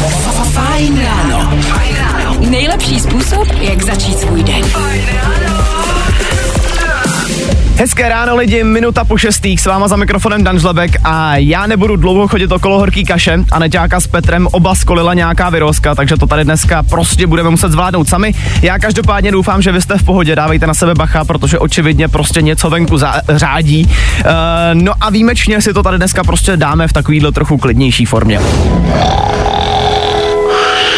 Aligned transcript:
Fajn 0.00 1.00
ráno. 1.04 1.50
Nejlepší 2.50 3.00
způsob, 3.00 3.48
jak 3.60 3.82
začít 3.82 4.18
svůj 4.18 4.42
den. 4.42 4.64
Hezké 7.76 8.08
ráno 8.08 8.36
lidi, 8.36 8.64
minuta 8.64 9.04
po 9.04 9.18
šestých, 9.18 9.60
s 9.60 9.66
váma 9.66 9.88
za 9.88 9.96
mikrofonem 9.96 10.44
Dan 10.44 10.58
Žlebek 10.58 10.96
a 11.04 11.36
já 11.36 11.66
nebudu 11.66 11.96
dlouho 11.96 12.28
chodit 12.28 12.52
okolo 12.52 12.78
horký 12.78 13.04
kaše 13.04 13.38
a 13.52 13.58
neťáka 13.58 14.00
s 14.00 14.06
Petrem 14.06 14.48
oba 14.52 14.74
skolila 14.74 15.14
nějaká 15.14 15.50
vyrozka, 15.50 15.94
takže 15.94 16.16
to 16.16 16.26
tady 16.26 16.44
dneska 16.44 16.82
prostě 16.82 17.26
budeme 17.26 17.50
muset 17.50 17.72
zvládnout 17.72 18.08
sami. 18.08 18.34
Já 18.62 18.78
každopádně 18.78 19.32
doufám, 19.32 19.62
že 19.62 19.72
vy 19.72 19.82
jste 19.82 19.98
v 19.98 20.02
pohodě, 20.02 20.36
dávejte 20.36 20.66
na 20.66 20.74
sebe 20.74 20.94
bacha, 20.94 21.24
protože 21.24 21.58
očividně 21.58 22.08
prostě 22.08 22.42
něco 22.42 22.70
venku 22.70 22.98
za- 22.98 23.20
řádí. 23.28 23.84
Uh, 23.84 24.26
no 24.72 24.92
a 25.00 25.10
výjimečně 25.10 25.60
si 25.60 25.72
to 25.74 25.82
tady 25.82 25.96
dneska 25.96 26.24
prostě 26.24 26.56
dáme 26.56 26.88
v 26.88 26.92
takovýhle 26.92 27.32
trochu 27.32 27.58
klidnější 27.58 28.04
formě. 28.04 28.40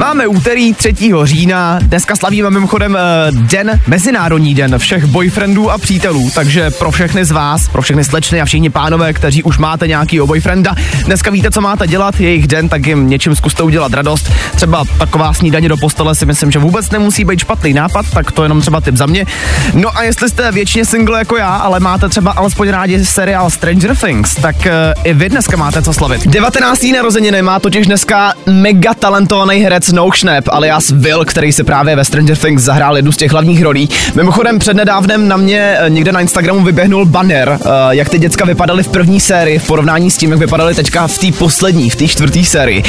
Máme 0.00 0.26
úterý 0.26 0.74
3. 0.74 0.94
října, 1.22 1.78
dneska 1.82 2.16
slavíme 2.16 2.50
mimochodem 2.50 2.98
uh, 3.32 3.40
den, 3.40 3.80
Mezinárodní 3.86 4.54
den 4.54 4.78
všech 4.78 5.04
boyfriendů 5.04 5.70
a 5.70 5.78
přítelů, 5.78 6.30
takže 6.34 6.70
pro 6.70 6.90
všechny 6.90 7.24
z 7.24 7.30
vás, 7.30 7.68
pro 7.68 7.82
všechny 7.82 8.04
slečny 8.04 8.40
a 8.40 8.44
všichni 8.44 8.70
pánové, 8.70 9.12
kteří 9.12 9.42
už 9.42 9.58
máte 9.58 9.88
nějakýho 9.88 10.26
boyfrienda, 10.26 10.74
dneska 11.04 11.30
víte, 11.30 11.50
co 11.50 11.60
máte 11.60 11.86
dělat, 11.86 12.20
jejich 12.20 12.46
den, 12.46 12.68
tak 12.68 12.86
jim 12.86 13.08
něčím 13.08 13.36
zkuste 13.36 13.62
udělat 13.62 13.94
radost. 13.94 14.30
Třeba 14.56 14.84
taková 14.98 15.32
snídaně 15.32 15.68
do 15.68 15.76
postele 15.76 16.14
si 16.14 16.26
myslím, 16.26 16.50
že 16.50 16.58
vůbec 16.58 16.90
nemusí 16.90 17.24
být 17.24 17.38
špatný 17.38 17.72
nápad, 17.72 18.06
tak 18.10 18.32
to 18.32 18.42
je 18.42 18.44
jenom 18.44 18.60
třeba 18.60 18.80
tip 18.80 18.96
za 18.96 19.06
mě. 19.06 19.26
No 19.74 19.96
a 19.96 20.02
jestli 20.02 20.28
jste 20.28 20.52
většině 20.52 20.84
single 20.84 21.18
jako 21.18 21.36
já, 21.36 21.56
ale 21.56 21.80
máte 21.80 22.08
třeba 22.08 22.30
alespoň 22.32 22.68
rádi 22.68 23.04
seriál 23.04 23.50
Stranger 23.50 23.96
Things, 23.96 24.34
tak 24.34 24.56
uh, 24.56 25.02
i 25.04 25.14
vy 25.14 25.28
dneska 25.28 25.56
máte 25.56 25.82
co 25.82 25.92
slavit. 25.92 26.26
19. 26.26 26.82
narozeniny 26.92 27.42
má 27.42 27.60
totiž 27.60 27.86
dneska 27.86 28.32
mega 28.46 28.94
talentovaný 28.94 29.60
herec 29.60 29.89
No 29.92 30.10
Schnapp, 30.12 30.48
alias 30.52 30.90
Will, 30.90 31.24
který 31.24 31.52
si 31.52 31.64
právě 31.64 31.96
ve 31.96 32.04
Stranger 32.04 32.36
Things 32.36 32.62
zahrál 32.62 32.96
jednu 32.96 33.12
z 33.12 33.16
těch 33.16 33.32
hlavních 33.32 33.62
rolí. 33.62 33.88
Mimochodem 34.14 34.58
přednedávnem 34.58 35.28
na 35.28 35.36
mě 35.36 35.76
eh, 35.78 35.90
někde 35.90 36.12
na 36.12 36.20
Instagramu 36.20 36.64
vyběhnul 36.64 37.04
banner, 37.04 37.58
eh, 37.60 37.68
jak 37.90 38.08
ty 38.08 38.18
děcka 38.18 38.44
vypadaly 38.44 38.82
v 38.82 38.88
první 38.88 39.20
sérii 39.20 39.58
v 39.58 39.66
porovnání 39.66 40.10
s 40.10 40.16
tím, 40.16 40.30
jak 40.30 40.40
vypadaly 40.40 40.74
teďka 40.74 41.06
v 41.06 41.18
té 41.18 41.32
poslední, 41.32 41.90
v 41.90 41.96
té 41.96 42.08
čtvrté 42.08 42.44
sérii. 42.44 42.82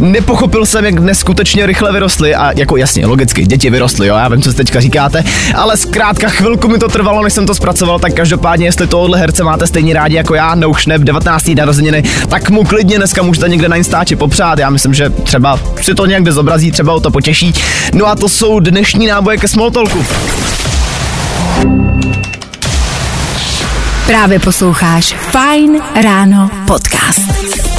Nepochopil 0.00 0.66
jsem, 0.66 0.84
jak 0.84 0.98
neskutečně 0.98 1.66
rychle 1.66 1.92
vyrostly 1.92 2.34
a 2.34 2.52
jako 2.58 2.76
jasně, 2.76 3.06
logicky, 3.06 3.46
děti 3.46 3.70
vyrostly, 3.70 4.06
jo, 4.06 4.16
já 4.16 4.28
vím, 4.28 4.42
co 4.42 4.50
si 4.50 4.56
teďka 4.56 4.80
říkáte, 4.80 5.24
ale 5.54 5.76
zkrátka 5.76 6.28
chvilku 6.28 6.68
mi 6.68 6.78
to 6.78 6.88
trvalo, 6.88 7.22
než 7.22 7.32
jsem 7.32 7.46
to 7.46 7.54
zpracoval, 7.54 7.98
tak 7.98 8.12
každopádně, 8.14 8.66
jestli 8.66 8.86
tohle 8.86 9.18
herce 9.18 9.44
máte 9.44 9.66
stejně 9.66 9.94
rádi 9.94 10.14
jako 10.14 10.34
já, 10.34 10.54
No 10.54 10.74
Schnapp, 10.74 11.04
19. 11.04 11.48
narozeniny, 11.48 12.02
tak 12.28 12.50
mu 12.50 12.64
klidně 12.64 12.96
dneska 12.96 13.22
můžete 13.22 13.48
někde 13.48 13.68
na 13.68 13.76
Instači 13.76 14.16
popřát. 14.16 14.58
Já 14.58 14.70
myslím, 14.70 14.94
že 14.94 15.10
třeba 15.10 15.60
si 15.80 15.94
to 15.94 16.06
někde 16.06 16.32
zobrazí, 16.48 16.72
třeba 16.72 16.94
o 16.94 17.00
to 17.00 17.10
potěší. 17.10 17.54
No 17.94 18.06
a 18.06 18.14
to 18.16 18.28
jsou 18.28 18.60
dnešní 18.60 19.06
náboje 19.06 19.36
ke 19.36 19.48
smalltalku. 19.48 20.04
Právě 24.06 24.38
posloucháš 24.38 25.14
Fajn 25.30 25.82
ráno 26.02 26.50
podcast. 26.66 27.77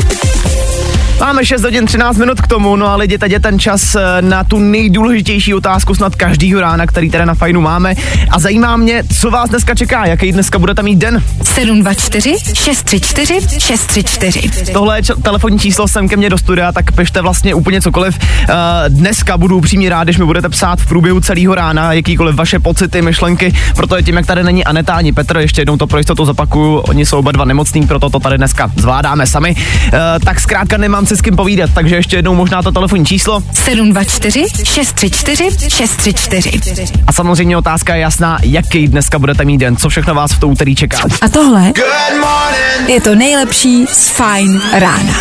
Máme 1.20 1.46
6 1.46 1.64
hodin 1.64 1.86
13 1.86 2.18
minut 2.18 2.42
k 2.42 2.48
tomu, 2.48 2.76
no 2.76 2.88
a 2.88 2.96
lidi, 2.96 3.18
teď 3.18 3.32
je 3.32 3.40
ten 3.40 3.60
čas 3.60 3.96
eh, 3.96 4.22
na 4.22 4.44
tu 4.44 4.60
nejdůležitější 4.60 5.54
otázku 5.54 5.96
snad 5.96 6.16
každýho 6.16 6.62
rána, 6.62 6.88
který 6.88 7.10
tady 7.10 7.26
na 7.26 7.34
fajnu 7.34 7.62
máme. 7.62 7.96
A 8.30 8.40
zajímá 8.40 8.78
mě, 8.78 9.04
co 9.20 9.32
vás 9.32 9.50
dneska 9.50 9.76
čeká, 9.76 10.06
jaký 10.06 10.32
dneska 10.32 10.60
budete 10.60 10.84
mít 10.84 10.96
den. 10.96 11.24
724 11.44 12.36
634 12.54 13.60
634. 13.60 14.72
Tohle 14.74 14.98
je 14.98 15.04
č- 15.04 15.14
telefonní 15.24 15.60
číslo 15.60 15.88
sem 15.88 16.10
ke 16.10 16.18
mně 16.18 16.30
do 16.30 16.38
studia, 16.38 16.72
tak 16.72 16.92
pište 16.92 17.22
vlastně 17.22 17.54
úplně 17.54 17.82
cokoliv. 17.82 18.20
Uh, 18.20 18.56
dneska 18.88 19.38
budu 19.38 19.58
upřímně 19.58 19.90
rád, 19.90 20.04
když 20.04 20.18
mi 20.18 20.26
budete 20.26 20.50
psát 20.50 20.80
v 20.80 20.88
průběhu 20.88 21.20
celého 21.20 21.56
rána 21.56 21.94
jakýkoliv 21.94 22.36
vaše 22.36 22.60
pocity, 22.60 23.02
myšlenky, 23.02 23.54
protože 23.76 24.04
tím, 24.04 24.16
jak 24.16 24.26
tady 24.26 24.44
není 24.44 24.66
Aneta 24.66 24.94
ani 24.94 25.14
Petr, 25.14 25.38
ještě 25.38 25.62
jednou 25.62 25.78
to 25.78 25.88
pro 25.88 25.98
jistotu 25.98 26.26
zopakuju, 26.26 26.78
oni 26.78 27.06
jsou 27.06 27.20
oba 27.20 27.32
dva 27.32 27.46
nemocní, 27.46 27.88
proto 27.88 28.10
to 28.10 28.20
tady 28.20 28.38
dneska 28.38 28.72
zvládáme 28.76 29.28
sami. 29.28 29.56
Uh, 29.56 29.92
tak 30.26 30.40
zkrátka 30.40 30.78
nemám 30.78 31.06
si 31.10 31.18
s 31.18 31.22
kým 31.22 31.36
povídat, 31.36 31.70
takže 31.74 31.96
ještě 31.96 32.16
jednou 32.16 32.36
možná 32.36 32.62
to 32.62 32.72
telefonní 32.72 33.06
číslo. 33.06 33.44
724 33.54 34.46
634 34.64 35.70
634. 35.70 36.94
A 37.08 37.14
samozřejmě 37.14 37.58
otázka 37.58 37.96
je 37.96 38.02
jasná, 38.02 38.38
jaký 38.44 38.88
dneska 38.88 39.20
budete 39.20 39.46
mít 39.46 39.58
den, 39.58 39.78
co 39.78 39.90
všechno 39.90 40.16
vás 40.16 40.32
v 40.32 40.40
to 40.40 40.48
úterý 40.48 40.76
čeká. 40.76 40.98
A 41.22 41.30
tohle 41.30 41.74
je 42.88 43.02
to 43.02 43.16
nejlepší 43.16 43.86
z 43.94 44.10
Fajn 44.10 44.62
rána. 44.74 45.14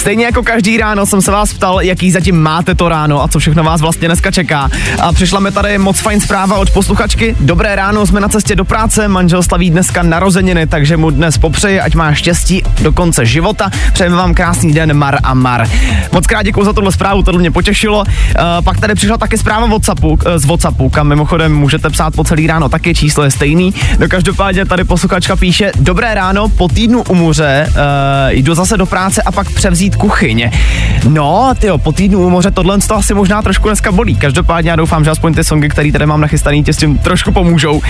Stejně 0.00 0.24
jako 0.24 0.42
každý 0.42 0.76
ráno 0.76 1.06
jsem 1.06 1.22
se 1.22 1.30
vás 1.30 1.52
ptal, 1.52 1.80
jaký 1.82 2.10
zatím 2.10 2.42
máte 2.42 2.74
to 2.74 2.88
ráno 2.88 3.22
a 3.22 3.28
co 3.28 3.38
všechno 3.38 3.64
vás 3.64 3.80
vlastně 3.80 4.08
dneska 4.08 4.30
čeká. 4.30 4.68
A 5.00 5.12
přišla 5.12 5.40
mi 5.40 5.50
tady 5.50 5.78
moc 5.78 6.00
fajn 6.00 6.20
zpráva 6.20 6.56
od 6.56 6.70
posluchačky. 6.70 7.36
Dobré 7.40 7.76
ráno, 7.76 8.06
jsme 8.06 8.20
na 8.20 8.28
cestě 8.28 8.56
do 8.56 8.64
práce, 8.64 9.08
manžel 9.08 9.42
slaví 9.42 9.70
dneska 9.70 10.02
narozeniny, 10.02 10.66
takže 10.66 10.96
mu 10.96 11.10
dnes 11.10 11.38
popřeji, 11.38 11.80
ať 11.80 11.94
má 11.94 12.14
štěstí 12.14 12.62
do 12.82 12.92
konce 12.92 13.26
života. 13.26 13.70
Přejeme 13.92 14.16
vám 14.16 14.34
krásný 14.34 14.72
den, 14.72 14.94
Mar 14.94 15.18
a 15.22 15.34
Mar. 15.34 15.68
Moc 16.12 16.26
krát 16.26 16.42
děkuji 16.42 16.64
za 16.64 16.72
tuhle 16.72 16.92
zprávu, 16.92 17.22
tohle 17.22 17.40
mě 17.40 17.50
potěšilo. 17.50 17.98
Uh, 18.00 18.04
pak 18.64 18.80
tady 18.80 18.94
přišla 18.94 19.18
taky 19.18 19.38
zpráva 19.38 19.66
WhatsAppu, 19.66 20.08
uh, 20.08 20.18
z 20.36 20.44
WhatsAppu, 20.44 20.88
kam 20.88 21.08
mimochodem 21.08 21.54
můžete 21.54 21.90
psát 21.90 22.14
po 22.14 22.24
celý 22.24 22.46
ráno, 22.46 22.68
taky 22.68 22.94
číslo 22.94 23.24
je 23.24 23.30
stejný. 23.30 23.74
No 23.98 24.08
každopádně 24.08 24.64
tady 24.64 24.84
posluchačka 24.84 25.36
píše, 25.36 25.72
dobré 25.80 26.14
ráno, 26.14 26.48
po 26.48 26.68
týdnu 26.68 27.02
u 27.08 27.14
moře 27.14 27.66
uh, 27.68 27.74
jdu 28.30 28.54
zase 28.54 28.76
do 28.76 28.86
práce 28.86 29.22
a 29.22 29.32
pak 29.32 29.50
převzít 29.50 29.89
kuchyň. 29.96 30.50
No, 31.08 31.54
tyjo, 31.58 31.78
po 31.78 31.92
týdnu 31.92 32.26
u 32.26 32.30
moře 32.30 32.50
tohle 32.50 32.78
to 32.78 32.96
asi 32.96 33.14
možná 33.14 33.42
trošku 33.42 33.68
dneska 33.68 33.92
bolí. 33.92 34.16
Každopádně 34.16 34.70
já 34.70 34.76
doufám, 34.76 35.04
že 35.04 35.10
aspoň 35.10 35.34
ty 35.34 35.44
songy, 35.44 35.68
které 35.68 35.92
tady 35.92 36.06
mám 36.06 36.20
nachystaný, 36.20 36.64
tě 36.64 36.72
s 36.72 36.76
tím 36.76 36.98
trošku 36.98 37.32
pomůžou. 37.32 37.74
Uh, 37.74 37.82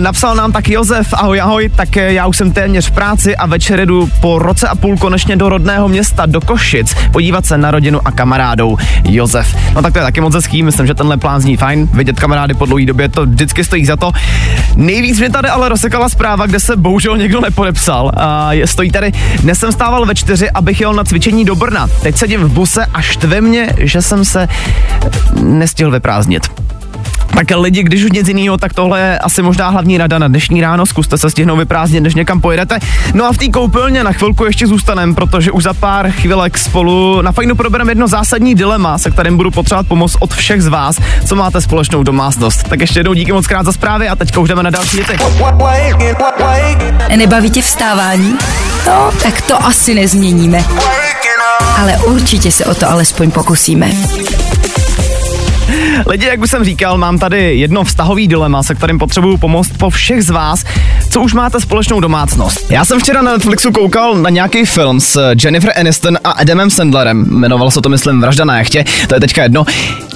napsal 0.00 0.34
nám 0.34 0.52
taky 0.52 0.72
Josef, 0.72 1.14
ahoj, 1.14 1.40
ahoj, 1.40 1.70
tak 1.76 1.96
eh, 1.96 2.12
já 2.12 2.26
už 2.26 2.36
jsem 2.36 2.52
téměř 2.52 2.86
v 2.86 2.90
práci 2.90 3.36
a 3.36 3.46
večer 3.46 3.86
jdu 3.86 4.08
po 4.20 4.38
roce 4.38 4.68
a 4.68 4.74
půl 4.74 4.96
konečně 4.96 5.36
do 5.36 5.48
rodného 5.48 5.88
města, 5.88 6.26
do 6.26 6.40
Košic, 6.40 6.94
podívat 7.12 7.46
se 7.46 7.58
na 7.58 7.70
rodinu 7.70 8.00
a 8.04 8.10
kamarádou. 8.10 8.76
Josef. 9.04 9.56
No 9.74 9.82
tak 9.82 9.92
to 9.92 9.98
je 9.98 10.04
taky 10.04 10.20
moc 10.20 10.34
hezký, 10.34 10.62
myslím, 10.62 10.86
že 10.86 10.94
tenhle 10.94 11.16
plán 11.16 11.40
zní 11.40 11.56
fajn. 11.56 11.88
Vidět 11.92 12.20
kamarády 12.20 12.54
po 12.54 12.66
dlouhé 12.66 12.86
době, 12.86 13.08
to 13.08 13.26
vždycky 13.26 13.64
stojí 13.64 13.86
za 13.86 13.96
to. 13.96 14.12
Nejvíc 14.76 15.18
mě 15.18 15.30
tady 15.30 15.48
ale 15.48 15.68
rozsekala 15.68 16.08
zpráva, 16.08 16.46
kde 16.46 16.60
se 16.60 16.76
bohužel 16.76 17.16
někdo 17.16 17.40
nepodepsal. 17.40 18.12
A 18.16 18.52
je, 18.52 18.66
stojí 18.66 18.90
tady, 18.90 19.12
dnes 19.42 19.58
jsem 19.58 19.72
stával 19.72 20.06
ve 20.06 20.14
čtyři, 20.14 20.50
abych 20.50 20.80
jel 20.80 20.92
na 20.92 21.04
cvičení 21.04 21.27
do 21.28 21.54
Brna. 21.54 21.88
Teď 22.02 22.16
sedím 22.16 22.40
v 22.40 22.52
buse 22.52 22.86
a 22.94 23.00
štve 23.00 23.40
mě, 23.40 23.72
že 23.78 24.02
jsem 24.02 24.24
se 24.24 24.48
nestihl 25.42 25.90
vyprázdnit. 25.90 26.48
Tak 27.34 27.46
lidi, 27.56 27.82
když 27.82 28.04
už 28.04 28.12
nic 28.12 28.28
jiného, 28.28 28.56
tak 28.58 28.74
tohle 28.74 29.00
je 29.00 29.18
asi 29.18 29.42
možná 29.42 29.68
hlavní 29.68 29.98
rada 29.98 30.18
na 30.18 30.28
dnešní 30.28 30.60
ráno. 30.60 30.86
Zkuste 30.86 31.18
se 31.18 31.30
stihnout 31.30 31.58
vyprázdnit, 31.58 32.02
než 32.02 32.14
někam 32.14 32.40
pojedete. 32.40 32.78
No 33.14 33.24
a 33.24 33.32
v 33.32 33.36
té 33.36 33.48
koupelně 33.48 34.04
na 34.04 34.12
chvilku 34.12 34.44
ještě 34.44 34.66
zůstanem, 34.66 35.14
protože 35.14 35.50
už 35.50 35.62
za 35.62 35.74
pár 35.74 36.10
chvilek 36.10 36.58
spolu 36.58 37.22
na 37.22 37.32
fajnu 37.32 37.54
probereme 37.54 37.90
jedno 37.90 38.08
zásadní 38.08 38.54
dilema, 38.54 38.98
se 38.98 39.10
kterým 39.10 39.36
budu 39.36 39.50
potřebovat 39.50 39.88
pomoc 39.88 40.16
od 40.20 40.34
všech 40.34 40.62
z 40.62 40.66
vás, 40.66 41.00
co 41.26 41.36
máte 41.36 41.60
společnou 41.60 42.02
domácnost. 42.02 42.68
Tak 42.68 42.80
ještě 42.80 42.98
jednou 42.98 43.14
díky 43.14 43.32
moc 43.32 43.46
krát 43.46 43.66
za 43.66 43.72
zprávy 43.72 44.08
a 44.08 44.16
teďka 44.16 44.40
už 44.40 44.48
jdeme 44.48 44.62
na 44.62 44.70
další 44.70 44.96
hity. 44.96 45.18
Nebaví 47.16 47.50
tě 47.50 47.62
vstávání? 47.62 48.36
No, 48.86 49.10
tak 49.22 49.40
to 49.40 49.64
asi 49.64 49.94
nezměníme. 49.94 50.64
Ale 51.78 51.96
určitě 51.96 52.52
se 52.52 52.64
o 52.64 52.74
to 52.74 52.90
alespoň 52.90 53.30
pokusíme. 53.30 53.90
Lidi, 56.06 56.26
jak 56.26 56.40
už 56.40 56.50
jsem 56.50 56.64
říkal, 56.64 56.98
mám 56.98 57.18
tady 57.18 57.58
jedno 57.58 57.84
vztahový 57.84 58.28
dilema, 58.28 58.62
se 58.62 58.74
kterým 58.74 58.98
potřebuju 58.98 59.36
pomoct 59.36 59.70
po 59.78 59.90
všech 59.90 60.24
z 60.24 60.30
vás, 60.30 60.64
co 61.10 61.20
už 61.20 61.34
máte 61.34 61.60
společnou 61.60 62.00
domácnost. 62.00 62.70
Já 62.70 62.84
jsem 62.84 63.00
včera 63.00 63.22
na 63.22 63.32
Netflixu 63.32 63.72
koukal 63.72 64.14
na 64.14 64.30
nějaký 64.30 64.64
film 64.64 65.00
s 65.00 65.32
Jennifer 65.44 65.72
Aniston 65.76 66.18
a 66.24 66.30
Adamem 66.30 66.70
Sandlerem. 66.70 67.26
Jmenoval 67.30 67.70
se 67.70 67.80
to, 67.80 67.88
myslím, 67.88 68.20
Vražda 68.20 68.44
na 68.44 68.58
jachtě, 68.58 68.84
to 69.08 69.14
je 69.14 69.20
teďka 69.20 69.42
jedno. 69.42 69.64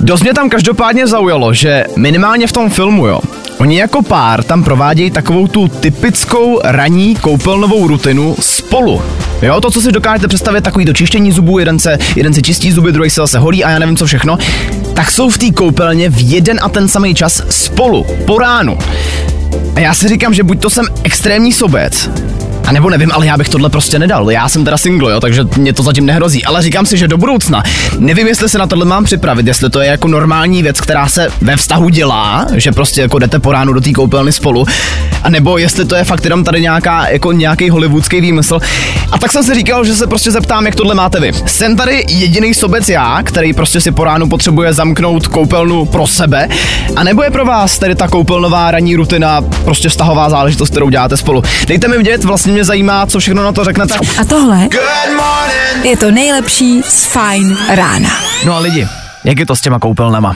Dost 0.00 0.22
mě 0.22 0.34
tam 0.34 0.50
každopádně 0.50 1.06
zaujalo, 1.06 1.54
že 1.54 1.84
minimálně 1.96 2.46
v 2.46 2.52
tom 2.52 2.70
filmu, 2.70 3.06
jo, 3.06 3.20
Oni 3.62 3.78
jako 3.78 4.02
pár 4.02 4.44
tam 4.44 4.64
provádějí 4.64 5.10
takovou 5.10 5.46
tu 5.46 5.68
typickou 5.68 6.60
ranní 6.64 7.16
koupelnovou 7.16 7.86
rutinu 7.86 8.36
spolu. 8.40 9.02
Jo, 9.42 9.60
to, 9.60 9.70
co 9.70 9.80
si 9.80 9.92
dokážete 9.92 10.28
představit, 10.28 10.64
takový 10.64 10.84
to 10.84 10.92
čištění 10.92 11.32
zubů, 11.32 11.58
jeden 11.58 11.78
se, 11.78 11.98
jeden 12.16 12.34
se 12.34 12.42
čistí 12.42 12.72
zuby, 12.72 12.92
druhý 12.92 13.10
se 13.10 13.20
zase 13.20 13.38
holí 13.38 13.64
a 13.64 13.70
já 13.70 13.78
nevím 13.78 13.96
co 13.96 14.06
všechno, 14.06 14.38
tak 14.94 15.10
jsou 15.10 15.30
v 15.30 15.38
té 15.38 15.50
koupelně 15.50 16.10
v 16.10 16.30
jeden 16.32 16.58
a 16.62 16.68
ten 16.68 16.88
samý 16.88 17.14
čas 17.14 17.42
spolu, 17.48 18.06
po 18.26 18.38
ránu. 18.38 18.78
A 19.74 19.80
já 19.80 19.94
si 19.94 20.08
říkám, 20.08 20.34
že 20.34 20.42
buď 20.42 20.60
to 20.60 20.70
jsem 20.70 20.86
extrémní 21.04 21.52
sobec, 21.52 22.10
a 22.66 22.72
nebo 22.72 22.90
nevím, 22.90 23.12
ale 23.12 23.26
já 23.26 23.36
bych 23.36 23.48
tohle 23.48 23.68
prostě 23.68 23.98
nedal. 23.98 24.30
Já 24.30 24.48
jsem 24.48 24.64
teda 24.64 24.76
single, 24.76 25.12
jo, 25.12 25.20
takže 25.20 25.44
mě 25.56 25.72
to 25.72 25.82
zatím 25.82 26.06
nehrozí. 26.06 26.44
Ale 26.44 26.62
říkám 26.62 26.86
si, 26.86 26.98
že 26.98 27.08
do 27.08 27.18
budoucna 27.18 27.62
nevím, 27.98 28.26
jestli 28.26 28.48
se 28.48 28.58
na 28.58 28.66
tohle 28.66 28.84
mám 28.84 29.04
připravit, 29.04 29.46
jestli 29.46 29.70
to 29.70 29.80
je 29.80 29.86
jako 29.86 30.08
normální 30.08 30.62
věc, 30.62 30.80
která 30.80 31.08
se 31.08 31.28
ve 31.40 31.56
vztahu 31.56 31.88
dělá, 31.88 32.46
že 32.54 32.72
prostě 32.72 33.00
jako 33.00 33.18
jdete 33.18 33.38
po 33.38 33.52
ránu 33.52 33.72
do 33.72 33.80
té 33.80 33.92
koupelny 33.92 34.32
spolu, 34.32 34.66
a 35.22 35.30
nebo 35.30 35.58
jestli 35.58 35.84
to 35.84 35.94
je 35.94 36.04
fakt 36.04 36.24
jenom 36.24 36.44
tady 36.44 36.60
nějaká, 36.60 37.08
jako 37.08 37.32
nějaký 37.32 37.70
hollywoodský 37.70 38.20
výmysl. 38.20 38.60
A 39.12 39.18
tak 39.18 39.32
jsem 39.32 39.44
si 39.44 39.54
říkal, 39.54 39.84
že 39.84 39.94
se 39.94 40.06
prostě 40.06 40.30
zeptám, 40.30 40.66
jak 40.66 40.74
tohle 40.74 40.94
máte 40.94 41.20
vy. 41.20 41.32
Jsem 41.46 41.76
tady 41.76 42.04
jediný 42.08 42.54
sobec 42.54 42.88
já, 42.88 43.22
který 43.22 43.52
prostě 43.52 43.80
si 43.80 43.90
po 43.90 44.04
ránu 44.04 44.28
potřebuje 44.28 44.72
zamknout 44.72 45.26
koupelnu 45.26 45.84
pro 45.84 46.06
sebe, 46.06 46.48
a 46.96 47.04
nebo 47.04 47.22
je 47.22 47.30
pro 47.30 47.44
vás 47.44 47.78
tady 47.78 47.94
ta 47.94 48.08
koupelnová 48.08 48.70
ranní 48.70 48.96
rutina 48.96 49.42
prostě 49.64 49.88
vztahová 49.88 50.30
záležitost, 50.30 50.70
kterou 50.70 50.90
děláte 50.90 51.16
spolu. 51.16 51.42
Dejte 51.66 51.88
mi 51.88 51.94
vědět, 51.94 52.24
vlastně 52.24 52.51
mě 52.52 52.64
zajímá, 52.64 53.06
co 53.06 53.18
všechno 53.18 53.44
na 53.44 53.52
to 53.52 53.64
řeknete. 53.64 53.94
A 54.20 54.24
tohle 54.24 54.68
je 55.82 55.96
to 55.96 56.10
nejlepší 56.10 56.82
z 56.82 57.04
Fine 57.04 57.56
rána. 57.74 58.10
No 58.46 58.56
a 58.56 58.58
lidi, 58.58 58.88
jak 59.24 59.38
je 59.38 59.46
to 59.46 59.56
s 59.56 59.60
těma 59.60 59.78
koupelnama? 59.78 60.34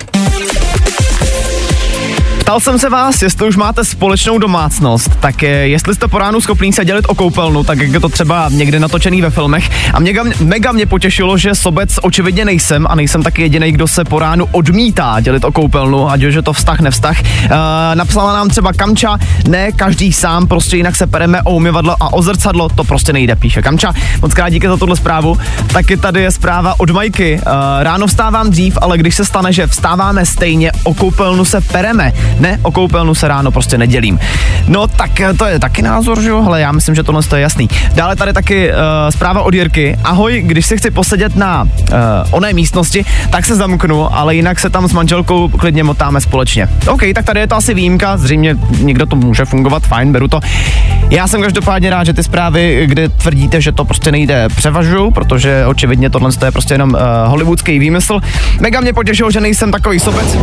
Ptal 2.47 2.61
jsem 2.61 2.79
se 2.79 2.91
vás, 2.91 3.23
jestli 3.23 3.49
už 3.49 3.57
máte 3.57 3.85
společnou 3.85 4.39
domácnost, 4.39 5.17
tak 5.21 5.43
jestli 5.43 5.95
jste 5.95 6.09
po 6.09 6.19
ránu 6.19 6.41
schopný 6.41 6.73
se 6.73 6.85
dělit 6.85 7.05
o 7.09 7.15
koupelnu, 7.15 7.65
tak 7.65 7.79
jak 7.79 7.93
je 7.93 8.01
to 8.01 8.09
třeba 8.09 8.49
někde 8.53 8.81
natočený 8.81 9.23
ve 9.23 9.31
filmech. 9.31 9.71
A 9.95 10.01
mega, 10.01 10.25
mega 10.41 10.73
mě 10.73 10.87
potěšilo, 10.87 11.39
že 11.39 11.55
sobec 11.55 11.99
očividně 12.03 12.45
nejsem 12.45 12.87
a 12.91 12.95
nejsem 12.95 13.23
taky 13.23 13.43
jediný, 13.43 13.73
kdo 13.73 13.87
se 13.87 14.05
po 14.05 14.19
ránu 14.19 14.49
odmítá 14.53 15.21
dělit 15.21 15.45
o 15.45 15.53
koupelnu, 15.53 16.11
ať 16.11 16.25
už 16.25 16.35
je 16.35 16.43
to 16.43 16.53
vztah, 16.53 16.81
nevztah. 16.81 17.21
Uh, 17.21 17.51
napsala 17.95 18.33
nám 18.33 18.49
třeba 18.49 18.73
Kamča, 18.73 19.19
ne 19.49 19.73
každý 19.73 20.13
sám, 20.13 20.47
prostě 20.47 20.77
jinak 20.77 20.97
se 20.97 21.07
pereme 21.07 21.43
o 21.43 21.55
umyvadlo 21.55 21.97
a 22.01 22.13
o 22.13 22.23
zrcadlo, 22.23 22.69
to 22.69 22.85
prostě 22.85 23.13
nejde, 23.13 23.37
píše 23.37 23.63
Kamča. 23.63 23.93
Moc 24.23 24.35
krát 24.35 24.49
díky 24.49 24.69
za 24.69 24.77
tuhle 24.77 24.97
zprávu. 24.97 25.39
Taky 25.73 25.97
tady 25.97 26.23
je 26.23 26.31
zpráva 26.31 26.75
od 26.79 26.91
Majky. 26.91 27.41
Uh, 27.47 27.53
ráno 27.83 28.07
vstávám 28.07 28.51
dřív, 28.51 28.79
ale 28.81 28.99
když 28.99 29.15
se 29.15 29.25
stane, 29.25 29.53
že 29.53 29.67
vstáváme 29.67 30.27
stejně, 30.27 30.73
o 30.85 30.95
koupelnu 30.95 31.45
se 31.45 31.61
pereme. 31.61 32.13
Ne, 32.41 32.59
o 32.63 32.71
koupelnu 32.71 33.15
se 33.15 33.29
ráno 33.29 33.51
prostě 33.51 33.79
nedělím. 33.79 34.19
No 34.69 34.87
tak 34.87 35.21
eh, 35.21 35.35
to 35.35 35.45
je 35.45 35.59
taky 35.59 35.83
názor, 35.83 36.23
že 36.23 36.29
jo? 36.29 36.43
Hele, 36.43 36.61
já 36.61 36.73
myslím, 36.73 36.95
že 36.95 37.03
tohle 37.03 37.23
je 37.35 37.41
jasný. 37.41 37.69
Dále 37.95 38.17
tady 38.17 38.33
taky 38.33 38.71
uh, 38.71 38.77
zpráva 39.11 39.43
od 39.43 39.55
Jirky. 39.55 39.99
Ahoj, 40.05 40.43
když 40.47 40.67
si 40.67 40.77
chci 40.77 40.91
posedět 40.91 41.37
na 41.37 41.63
uh, 41.63 41.69
oné 42.31 42.53
místnosti, 42.53 43.05
tak 43.31 43.45
se 43.45 43.57
zamknu, 43.57 44.17
ale 44.17 44.35
jinak 44.35 44.61
se 44.61 44.71
tam 44.71 44.89
s 44.89 44.93
manželkou 44.93 45.49
klidně 45.49 45.85
motáme 45.85 46.21
společně. 46.21 46.69
OK, 46.89 47.03
tak 47.15 47.25
tady 47.25 47.41
je 47.41 47.47
to 47.47 47.57
asi 47.57 47.75
výjimka, 47.75 48.17
zřejmě 48.17 48.57
někdo 48.79 49.07
to 49.07 49.17
může 49.17 49.45
fungovat, 49.45 49.83
fajn, 49.83 50.13
beru 50.13 50.29
to. 50.29 50.41
Já 51.11 51.29
jsem 51.29 51.43
každopádně 51.43 51.91
rád, 51.91 52.05
že 52.05 52.13
ty 52.13 52.23
zprávy, 52.23 52.83
kde 52.87 53.09
tvrdíte, 53.09 53.61
že 53.61 53.73
to 53.73 53.85
prostě 53.85 54.13
nejde, 54.13 54.49
převažují, 54.57 55.13
protože 55.13 55.67
očividně 55.67 56.11
tohle 56.11 56.31
je 56.45 56.51
prostě 56.51 56.75
jenom 56.75 56.91
uh, 56.91 57.01
hollywoodský 57.27 57.79
výmysl. 57.79 58.21
Mega 58.61 58.81
mě 58.81 58.93
potěšilo, 58.93 59.31
že 59.31 59.41
nejsem 59.41 59.73
takový 59.73 60.01
sobec. 60.01 60.37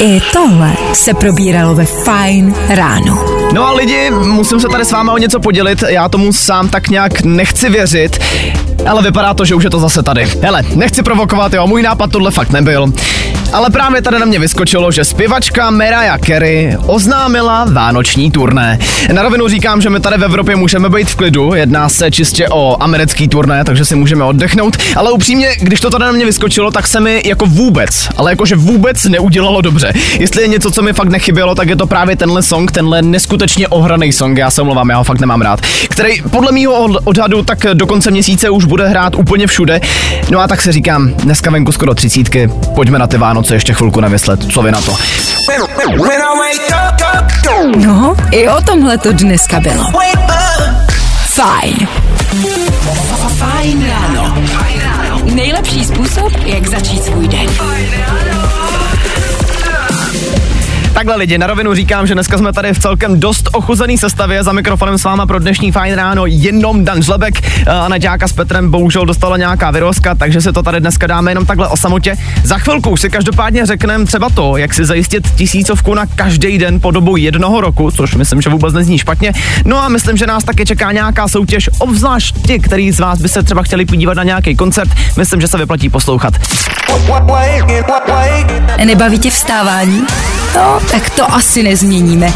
I 0.00 0.20
tohle 0.32 0.72
se 0.92 1.14
probíralo 1.14 1.74
ve 1.74 1.84
Fine 1.84 2.54
ráno. 2.68 3.24
No 3.52 3.66
a 3.66 3.72
lidi, 3.72 4.10
musím 4.10 4.60
se 4.60 4.68
tady 4.68 4.84
s 4.84 4.92
váma 4.92 5.12
o 5.12 5.18
něco 5.18 5.40
podělit, 5.40 5.84
já 5.88 6.08
tomu 6.08 6.32
sám 6.32 6.68
tak 6.68 6.88
nějak 6.88 7.20
nechci 7.20 7.70
věřit, 7.70 8.18
ale 8.88 9.02
vypadá 9.02 9.34
to, 9.34 9.44
že 9.44 9.54
už 9.54 9.64
je 9.64 9.70
to 9.70 9.80
zase 9.80 10.02
tady. 10.02 10.28
Hele, 10.42 10.62
nechci 10.74 11.02
provokovat, 11.02 11.52
jo, 11.52 11.66
můj 11.66 11.82
nápad 11.82 12.10
tohle 12.10 12.30
fakt 12.30 12.50
nebyl. 12.50 12.92
Ale 13.56 13.70
právě 13.70 14.02
tady 14.02 14.18
na 14.18 14.26
mě 14.26 14.38
vyskočilo, 14.38 14.92
že 14.92 15.04
zpěvačka 15.04 15.70
Mariah 15.70 16.20
Carey 16.20 16.76
oznámila 16.86 17.66
vánoční 17.72 18.30
turné. 18.30 18.78
Na 19.12 19.22
rovinu 19.22 19.48
říkám, 19.48 19.80
že 19.80 19.90
my 19.90 20.00
tady 20.00 20.18
v 20.18 20.24
Evropě 20.24 20.56
můžeme 20.56 20.88
být 20.88 21.10
v 21.10 21.16
klidu, 21.16 21.54
jedná 21.54 21.88
se 21.88 22.10
čistě 22.10 22.48
o 22.48 22.82
americký 22.82 23.28
turné, 23.28 23.64
takže 23.64 23.84
si 23.84 23.94
můžeme 23.96 24.24
oddechnout, 24.24 24.76
ale 24.96 25.12
upřímně, 25.12 25.48
když 25.60 25.80
to 25.80 25.90
tady 25.90 26.04
na 26.04 26.12
mě 26.12 26.24
vyskočilo, 26.24 26.70
tak 26.70 26.86
se 26.86 27.00
mi 27.00 27.22
jako 27.24 27.46
vůbec, 27.46 28.08
ale 28.16 28.32
jakože 28.32 28.56
vůbec 28.56 29.04
neudělalo 29.04 29.60
dobře. 29.60 29.92
Jestli 30.18 30.42
je 30.42 30.48
něco, 30.48 30.70
co 30.70 30.82
mi 30.82 30.92
fakt 30.92 31.08
nechybělo, 31.08 31.54
tak 31.54 31.68
je 31.68 31.76
to 31.76 31.86
právě 31.86 32.16
tenhle 32.16 32.42
song, 32.42 32.72
tenhle 32.72 33.02
neskutečně 33.02 33.68
ohraný 33.68 34.12
song, 34.12 34.38
já 34.38 34.50
se 34.50 34.62
omlouvám, 34.62 34.90
já 34.90 34.96
ho 34.96 35.04
fakt 35.04 35.20
nemám 35.20 35.40
rád, 35.40 35.60
který 35.88 36.22
podle 36.22 36.52
mýho 36.52 36.88
odhadu 37.04 37.42
tak 37.42 37.58
do 37.74 37.86
konce 37.86 38.10
měsíce 38.10 38.50
už 38.50 38.64
bude 38.64 38.88
hrát 38.88 39.14
úplně 39.14 39.46
všude. 39.46 39.80
No 40.30 40.40
a 40.40 40.48
tak 40.48 40.62
se 40.62 40.72
říkám, 40.72 41.08
dneska 41.08 41.50
venku 41.50 41.72
skoro 41.72 41.94
třicítky, 41.94 42.50
pojďme 42.74 42.98
na 42.98 43.06
ty 43.06 43.18
Vánoce 43.18 43.45
ještě 43.54 43.74
chvilku 43.74 44.00
nevyslet, 44.00 44.52
co 44.52 44.62
vy 44.62 44.72
na 44.72 44.80
to? 44.80 44.94
No, 47.76 48.16
i 48.30 48.48
o 48.48 48.60
tomhle 48.60 48.98
to 48.98 49.12
dneska 49.12 49.60
bylo. 49.60 49.84
Fajn. 51.26 51.88
Fajn 53.38 53.86
ráno. 53.88 54.34
Nejlepší 55.34 55.84
způsob, 55.84 56.32
jak 56.44 56.68
začít 56.68 57.04
svůj 57.04 57.28
den. 57.28 57.46
Takhle 60.96 61.16
lidi, 61.16 61.38
na 61.38 61.46
rovinu 61.46 61.74
říkám, 61.74 62.06
že 62.06 62.14
dneska 62.14 62.38
jsme 62.38 62.52
tady 62.52 62.74
v 62.74 62.78
celkem 62.78 63.20
dost 63.20 63.48
ochuzený 63.52 63.98
sestavě. 63.98 64.42
Za 64.42 64.52
mikrofonem 64.52 64.98
s 64.98 65.04
váma 65.04 65.26
pro 65.26 65.38
dnešní 65.38 65.72
fajn 65.72 65.94
ráno 65.94 66.26
jenom 66.26 66.84
Dan 66.84 67.02
Žlebek. 67.02 67.34
A 67.66 67.88
Naďáka 67.88 68.28
s 68.28 68.32
Petrem 68.32 68.70
bohužel 68.70 69.06
dostala 69.06 69.36
nějaká 69.36 69.70
vyrozka, 69.70 70.14
takže 70.14 70.40
se 70.40 70.52
to 70.52 70.62
tady 70.62 70.80
dneska 70.80 71.06
dáme 71.06 71.30
jenom 71.30 71.46
takhle 71.46 71.68
o 71.68 71.76
samotě. 71.76 72.16
Za 72.44 72.58
chvilku 72.58 72.96
si 72.96 73.10
každopádně 73.10 73.66
řekneme 73.66 74.04
třeba 74.04 74.30
to, 74.30 74.56
jak 74.56 74.74
si 74.74 74.84
zajistit 74.84 75.30
tisícovku 75.34 75.94
na 75.94 76.06
každý 76.06 76.58
den 76.58 76.80
po 76.80 76.90
dobu 76.90 77.16
jednoho 77.16 77.60
roku, 77.60 77.90
což 77.90 78.14
myslím, 78.14 78.40
že 78.40 78.50
vůbec 78.50 78.74
nezní 78.74 78.98
špatně. 78.98 79.32
No 79.64 79.82
a 79.82 79.88
myslím, 79.88 80.16
že 80.16 80.26
nás 80.26 80.44
také 80.44 80.64
čeká 80.64 80.92
nějaká 80.92 81.28
soutěž, 81.28 81.70
obzvlášť 81.78 82.46
ti, 82.46 82.58
který 82.58 82.92
z 82.92 83.00
vás 83.00 83.18
by 83.18 83.28
se 83.28 83.42
třeba 83.42 83.62
chtěli 83.62 83.84
podívat 83.84 84.14
na 84.14 84.22
nějaký 84.22 84.56
koncert. 84.56 84.90
Myslím, 85.16 85.40
že 85.40 85.48
se 85.48 85.58
vyplatí 85.58 85.88
poslouchat. 85.88 86.34
Nebaví 88.84 89.18
tě 89.18 89.30
vstávání? 89.30 90.02
No, 90.54 90.80
tak 90.96 91.10
to 91.10 91.32
asi 91.32 91.62
nezměníme. 91.62 92.32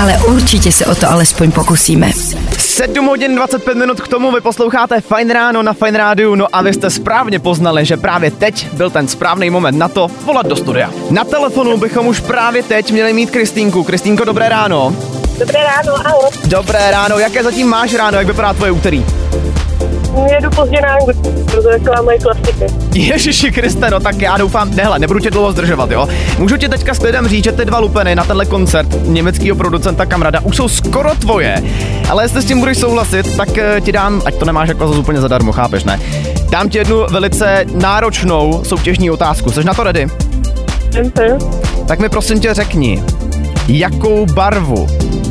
Ale 0.00 0.18
určitě 0.26 0.72
se 0.72 0.86
o 0.86 0.94
to 0.94 1.10
alespoň 1.10 1.52
pokusíme. 1.52 2.10
7 2.58 3.06
hodin 3.06 3.34
25 3.34 3.74
minut 3.74 4.00
k 4.00 4.08
tomu 4.08 4.32
vy 4.32 4.40
posloucháte 4.40 5.00
Fine 5.00 5.34
Ráno 5.34 5.62
na 5.62 5.72
Fine 5.72 5.98
Rádiu, 5.98 6.34
no 6.34 6.46
a 6.52 6.62
vy 6.62 6.72
jste 6.72 6.90
správně 6.90 7.38
poznali, 7.38 7.84
že 7.84 7.96
právě 7.96 8.30
teď 8.30 8.72
byl 8.72 8.90
ten 8.90 9.08
správný 9.08 9.50
moment 9.50 9.78
na 9.78 9.88
to 9.88 10.08
volat 10.24 10.46
do 10.46 10.56
studia. 10.56 10.90
Na 11.10 11.24
telefonu 11.24 11.76
bychom 11.76 12.06
už 12.06 12.20
právě 12.20 12.62
teď 12.62 12.92
měli 12.92 13.12
mít 13.12 13.30
Kristýnku. 13.30 13.84
Kristýnko, 13.84 14.24
dobré 14.24 14.48
ráno. 14.48 14.96
Dobré 15.38 15.60
ráno, 15.64 16.06
ahoj. 16.06 16.30
Dobré 16.44 16.90
ráno, 16.90 17.18
jaké 17.18 17.42
zatím 17.42 17.68
máš 17.68 17.94
ráno, 17.94 18.18
jak 18.18 18.26
vypadá 18.26 18.52
tvoje 18.52 18.70
úterý? 18.70 19.04
Jedu 20.32 20.50
pozdě 20.50 20.80
na 20.80 20.96
to 21.62 21.70
je 21.70 21.78
taková 21.78 22.02
moje 22.02 22.18
klasika. 22.18 22.64
Ježiši 22.94 23.52
Kriste, 23.52 23.90
no 23.90 24.00
tak 24.00 24.20
já 24.22 24.36
doufám, 24.36 24.74
nehle, 24.74 24.98
nebudu 24.98 25.20
tě 25.20 25.30
dlouho 25.30 25.52
zdržovat, 25.52 25.90
jo. 25.90 26.08
Můžu 26.38 26.56
ti 26.56 26.68
teďka 26.68 26.94
s 26.94 26.98
klidem 26.98 27.28
říct, 27.28 27.44
že 27.44 27.52
ty 27.52 27.64
dva 27.64 27.78
lupeny 27.78 28.14
na 28.14 28.24
tenhle 28.24 28.46
koncert 28.46 28.88
německého 29.02 29.56
producenta 29.56 30.06
Kamrada 30.06 30.40
už 30.40 30.56
jsou 30.56 30.68
skoro 30.68 31.14
tvoje, 31.14 31.62
ale 32.10 32.24
jestli 32.24 32.42
s 32.42 32.44
tím 32.44 32.60
budeš 32.60 32.78
souhlasit, 32.78 33.36
tak 33.36 33.58
eh, 33.58 33.80
ti 33.80 33.92
dám, 33.92 34.22
ať 34.24 34.34
to 34.34 34.44
nemáš 34.44 34.68
jako 34.68 34.88
zase 34.88 35.00
úplně 35.00 35.20
zadarmo, 35.20 35.52
chápeš, 35.52 35.84
ne? 35.84 36.00
Dám 36.50 36.68
ti 36.68 36.78
jednu 36.78 37.06
velice 37.10 37.64
náročnou 37.74 38.64
soutěžní 38.64 39.10
otázku. 39.10 39.50
Jsi 39.50 39.64
na 39.64 39.74
to 39.74 39.82
ready? 39.82 40.06
Jsem 40.92 41.12
Tak 41.86 41.98
mi 41.98 42.08
prosím 42.08 42.40
tě 42.40 42.54
řekni, 42.54 43.02
jakou 43.68 44.26
barvu 44.26 44.86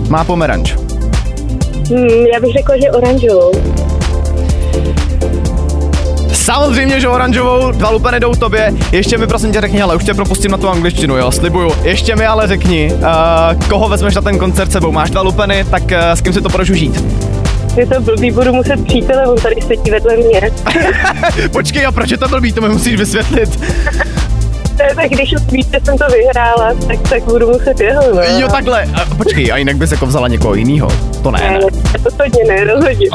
má 0.10 0.24
pomeranč? 0.24 0.76
Hmm, 1.90 2.26
já 2.34 2.40
bych 2.40 2.54
řekla, 2.54 2.78
že 2.78 2.92
oranžovou. 2.92 3.52
Samozřejmě, 6.34 7.00
že 7.00 7.08
oranžovou, 7.08 7.72
dva 7.72 7.90
lupeny 7.90 8.20
jdou 8.20 8.34
tobě. 8.36 8.74
Ještě 8.92 9.18
mi 9.18 9.28
prosím 9.28 9.52
tě 9.52 9.62
řekni, 9.62 9.82
ale 9.82 9.96
už 9.96 10.04
tě 10.04 10.14
propustím 10.14 10.52
na 10.52 10.58
tu 10.58 10.70
angličtinu, 10.70 11.18
jo, 11.18 11.32
slibuju. 11.32 11.72
Ještě 11.84 12.16
mi 12.16 12.26
ale 12.26 12.48
řekni, 12.48 12.94
uh, 12.94 13.68
koho 13.70 13.90
vezmeš 13.90 14.16
na 14.16 14.22
ten 14.22 14.38
koncert 14.38 14.72
sebou. 14.72 14.92
Máš 14.92 15.10
dva 15.10 15.22
lupeny, 15.22 15.66
tak 15.72 15.84
uh, 15.84 15.98
s 15.98 16.22
kým 16.22 16.34
si 16.34 16.42
to 16.42 16.50
budeš 16.50 16.70
užít? 16.70 17.04
Je 17.78 17.86
to 17.86 18.02
blbý, 18.02 18.32
budu 18.32 18.54
muset 18.54 18.84
přítele, 18.84 19.28
on 19.28 19.38
tady 19.38 19.56
sedí 19.68 19.92
vedle 19.92 20.18
mě. 20.18 20.52
Počkej, 21.52 21.86
a 21.86 21.92
proč 21.92 22.12
je 22.12 22.18
to 22.18 22.28
blbý, 22.28 22.54
to 22.54 22.62
mi 22.62 22.70
musíš 22.70 22.96
vysvětlit. 22.96 23.60
Ne, 24.80 24.96
tak 24.96 25.10
když 25.10 25.34
už 25.34 25.52
víte, 25.52 25.80
jsem 25.86 25.98
to 25.98 26.06
vyhrála, 26.08 26.74
tak, 26.88 27.10
tak 27.10 27.24
budu 27.24 27.48
muset 27.48 27.80
jeho, 27.80 28.02
no. 28.16 28.22
Jo, 28.40 28.48
takhle. 28.52 28.84
A, 28.84 29.16
počkej, 29.18 29.52
a 29.52 29.58
jinak 29.58 29.78
bys 29.78 29.92
jako 29.92 30.06
vzala 30.06 30.28
někoho 30.28 30.54
jiného? 30.56 30.88
To 31.24 31.32
ne, 31.32 31.40
Ne, 31.40 31.50
ne. 31.52 31.60
ne, 31.60 32.00
rozhodně 32.06 32.44
ne, 32.48 32.64
rozhodně. 32.74 33.08